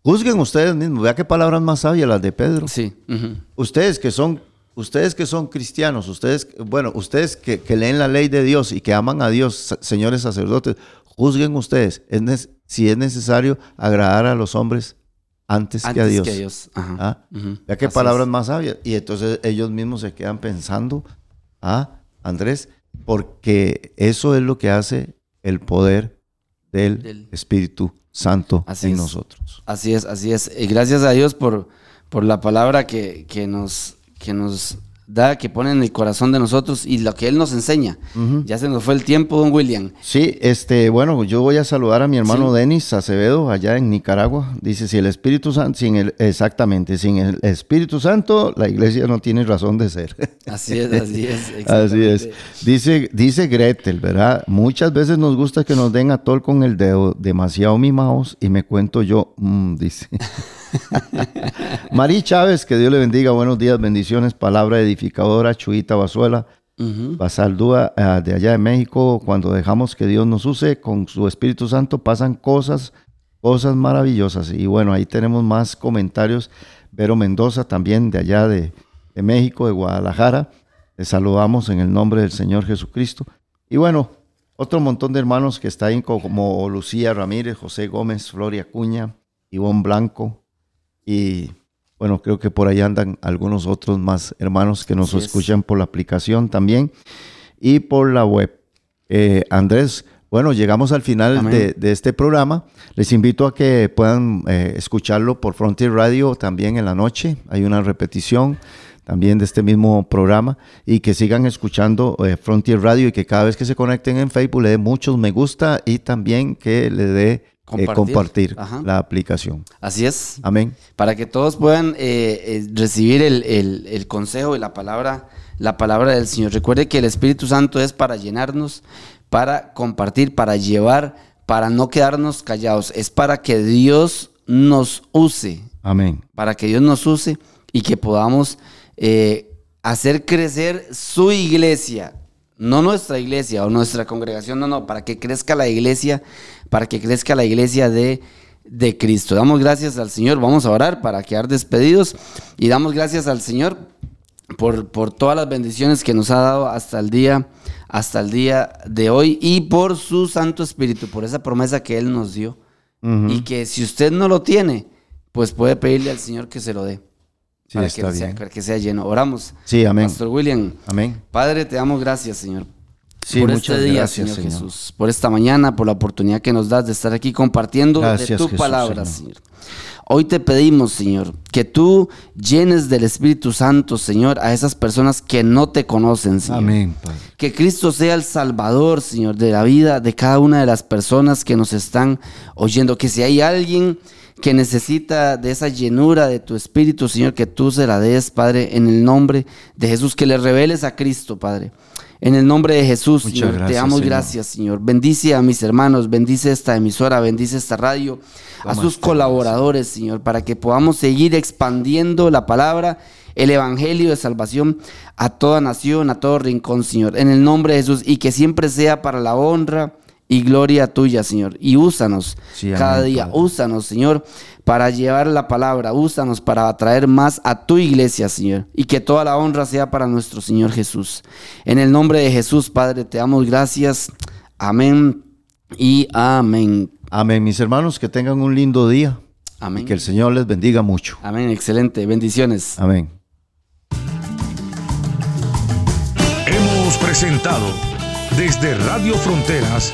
[0.03, 1.03] Juzguen ustedes mismos.
[1.03, 2.67] Vea qué palabras más sabias las de Pedro.
[2.67, 2.93] Sí.
[3.55, 4.41] Ustedes que son,
[4.75, 8.81] ustedes que son cristianos, ustedes, bueno, ustedes que, que leen la ley de Dios y
[8.81, 14.55] que aman a Dios, señores sacerdotes, juzguen ustedes es si es necesario agradar a los
[14.55, 14.95] hombres
[15.47, 16.69] antes, que a Dios.
[16.73, 16.95] Ajá.
[16.99, 17.25] ¿Ah?
[17.31, 17.59] Ujú.
[17.67, 18.31] Vea qué Así palabras es.
[18.31, 18.77] más sabias.
[18.83, 21.03] Y entonces ellos mismos se quedan pensando,
[21.61, 22.69] ah, Andrés,
[23.05, 26.19] porque eso es lo que hace el poder
[26.71, 28.97] del, Del- Espíritu Santo Así en es.
[28.99, 29.61] nosotros.
[29.65, 30.49] Así es, así es.
[30.57, 31.67] Y gracias a Dios por,
[32.09, 34.77] por la palabra que, que nos, que nos
[35.07, 37.97] da, que pone en el corazón de nosotros y lo que Él nos enseña.
[38.45, 39.91] Ya se nos fue el tiempo, don William.
[40.01, 42.59] Sí, este, bueno, yo voy a saludar a mi hermano Sí.
[42.59, 44.53] Denis Acevedo allá en Nicaragua.
[44.61, 49.19] Dice, si el Espíritu Santo, sin el, exactamente, sin el Espíritu Santo, la iglesia no
[49.19, 50.15] tiene razón de ser.
[50.45, 51.67] Así es, así es.
[51.69, 52.29] Así es.
[52.65, 54.43] Dice, dice Gretel, ¿verdad?
[54.47, 58.49] Muchas veces nos gusta que nos den a tol con el dedo, demasiado mimados, y
[58.49, 60.07] me cuento yo, mm, dice.
[61.91, 66.45] Marí Chávez, que Dios le bendiga, buenos días, bendiciones, palabra edificadora, Chuita Bazuela,
[66.77, 67.17] Ujú.
[67.17, 71.67] Basaldúa, eh, de allá de México, cuando dejamos que Dios nos use con su Espíritu
[71.67, 72.93] Santo, pasan cosas,
[73.41, 74.51] cosas maravillosas.
[74.51, 76.49] Y bueno, ahí tenemos más comentarios.
[76.91, 78.73] Vero Mendoza, también de allá de,
[79.13, 80.49] de México, de Guadalajara.
[80.97, 83.25] Les saludamos en el nombre del Señor Jesucristo.
[83.69, 84.09] Y bueno,
[84.55, 89.15] otro montón de hermanos que está ahí, como Lucía Ramírez, José Gómez, Floria Cuña,
[89.49, 90.43] Ivonne Blanco.
[91.05, 91.51] Y
[92.03, 95.23] bueno, creo que por ahí andan algunos otros más hermanos que nos Así es.
[95.27, 96.91] escuchan por la aplicación también
[97.61, 98.59] y por la web.
[99.07, 102.65] Eh, Andrés, bueno, llegamos al final de este programa.
[102.95, 107.37] Les invito a que puedan eh, escucharlo por Frontier Radio también en la noche.
[107.47, 108.57] Hay una repetición
[109.05, 113.45] también de este mismo programa y que sigan escuchando eh, Frontier Radio y que cada
[113.45, 117.05] vez que se conecten en Facebook le dé muchos me gusta y también que le
[117.05, 118.55] dé eh, Compartir.
[118.83, 119.63] la aplicación.
[119.79, 120.37] Así es.
[120.43, 120.75] Amén.
[120.95, 125.77] para que todos puedan eh, eh, recibir el, el- el consejo y la palabra, la
[125.77, 126.51] palabra del Señor.
[126.53, 128.83] Recuerde que el Espíritu Santo es para llenarnos,
[129.29, 132.91] para compartir, para llevar, para no quedarnos callados.
[132.95, 136.23] Es para que Dios nos use, Amén.
[136.35, 137.37] para que Dios nos use
[137.71, 138.57] y que podamos
[138.97, 139.49] eh,
[139.81, 142.13] hacer crecer su iglesia.
[142.57, 146.21] No nuestra iglesia o nuestra congregación, no, no, para que crezca la iglesia,
[146.73, 148.19] para que crezca la iglesia de,
[148.63, 149.35] de Cristo.
[149.35, 152.15] Damos gracias al Señor, vamos a orar para quedar despedidos
[152.57, 153.77] y damos gracias al Señor
[154.57, 157.47] por, por todas las bendiciones que nos ha dado hasta el día,
[157.89, 162.11] hasta el día de hoy y por su Santo Espíritu, por esa promesa que Él
[162.11, 162.57] nos dio.
[163.03, 164.87] Y que si usted no lo tiene,
[165.31, 167.01] pues puede pedirle al Señor que se lo dé.
[167.67, 168.35] Sí, para, está que sea, bien.
[168.37, 169.05] para que sea lleno.
[169.05, 169.53] Oramos.
[169.65, 170.07] Sí, amén.
[170.07, 171.21] Pastor William, Amén.
[171.29, 172.65] Padre, te damos gracias, Señor.
[173.25, 174.51] Sí, por muchas este día, gracias, Señor, Señor.
[174.51, 174.93] Jesús.
[174.95, 178.25] Por esta mañana, por la oportunidad que nos das de estar aquí compartiendo de tu
[178.25, 179.35] Jesús, palabra, Señor.
[179.35, 179.53] Señor.
[180.05, 185.43] Hoy te pedimos, Señor, que tú llenes del Espíritu Santo, Señor, a esas personas que
[185.43, 186.59] no te conocen, Señor.
[186.59, 187.17] Amén, Padre.
[187.37, 191.45] Que Cristo sea el Salvador, Señor, de la vida de cada una de las personas
[191.45, 192.19] que nos están
[192.55, 192.97] oyendo.
[192.97, 193.97] Que si hay alguien
[194.41, 198.75] que necesita de esa llenura de tu espíritu, Señor, que tú se la des, Padre,
[198.75, 199.45] en el nombre
[199.77, 201.71] de Jesús, que le reveles a Cristo, Padre.
[202.25, 204.05] En el nombre de Jesús, Muchas Señor, te damos Señor.
[204.05, 204.79] gracias, Señor.
[204.81, 208.17] Bendice a mis hermanos, bendice esta emisora, bendice esta radio,
[208.63, 212.99] a sus este colaboradores, Señor, para que podamos seguir expandiendo la palabra,
[213.35, 214.77] el evangelio de salvación
[215.17, 217.17] a toda nación, a todo rincón, Señor.
[217.17, 219.97] En el nombre de Jesús y que siempre sea para la honra
[220.33, 221.55] y gloria tuya, Señor.
[221.59, 223.39] Y úsanos Sí, cada amén, día, Padre.
[223.39, 224.23] úsanos, Señor,
[224.63, 229.23] para llevar la palabra, úsanos para atraer más a tu iglesia, Señor, y que toda
[229.23, 231.21] la honra sea para nuestro Señor Jesús.
[231.65, 234.11] En el nombre de Jesús, Padre, te damos gracias.
[234.57, 235.23] Amén
[235.77, 236.89] y amén.
[237.11, 239.19] Amén, mis hermanos, que tengan un lindo día
[239.61, 239.85] y Amén.
[239.85, 241.17] que el Señor les bendiga mucho.
[241.21, 242.05] Amén, excelente.
[242.05, 242.79] Bendiciones.
[242.79, 243.09] Amén.
[246.47, 247.65] Hemos presentado
[248.37, 249.93] desde Radio Fronteras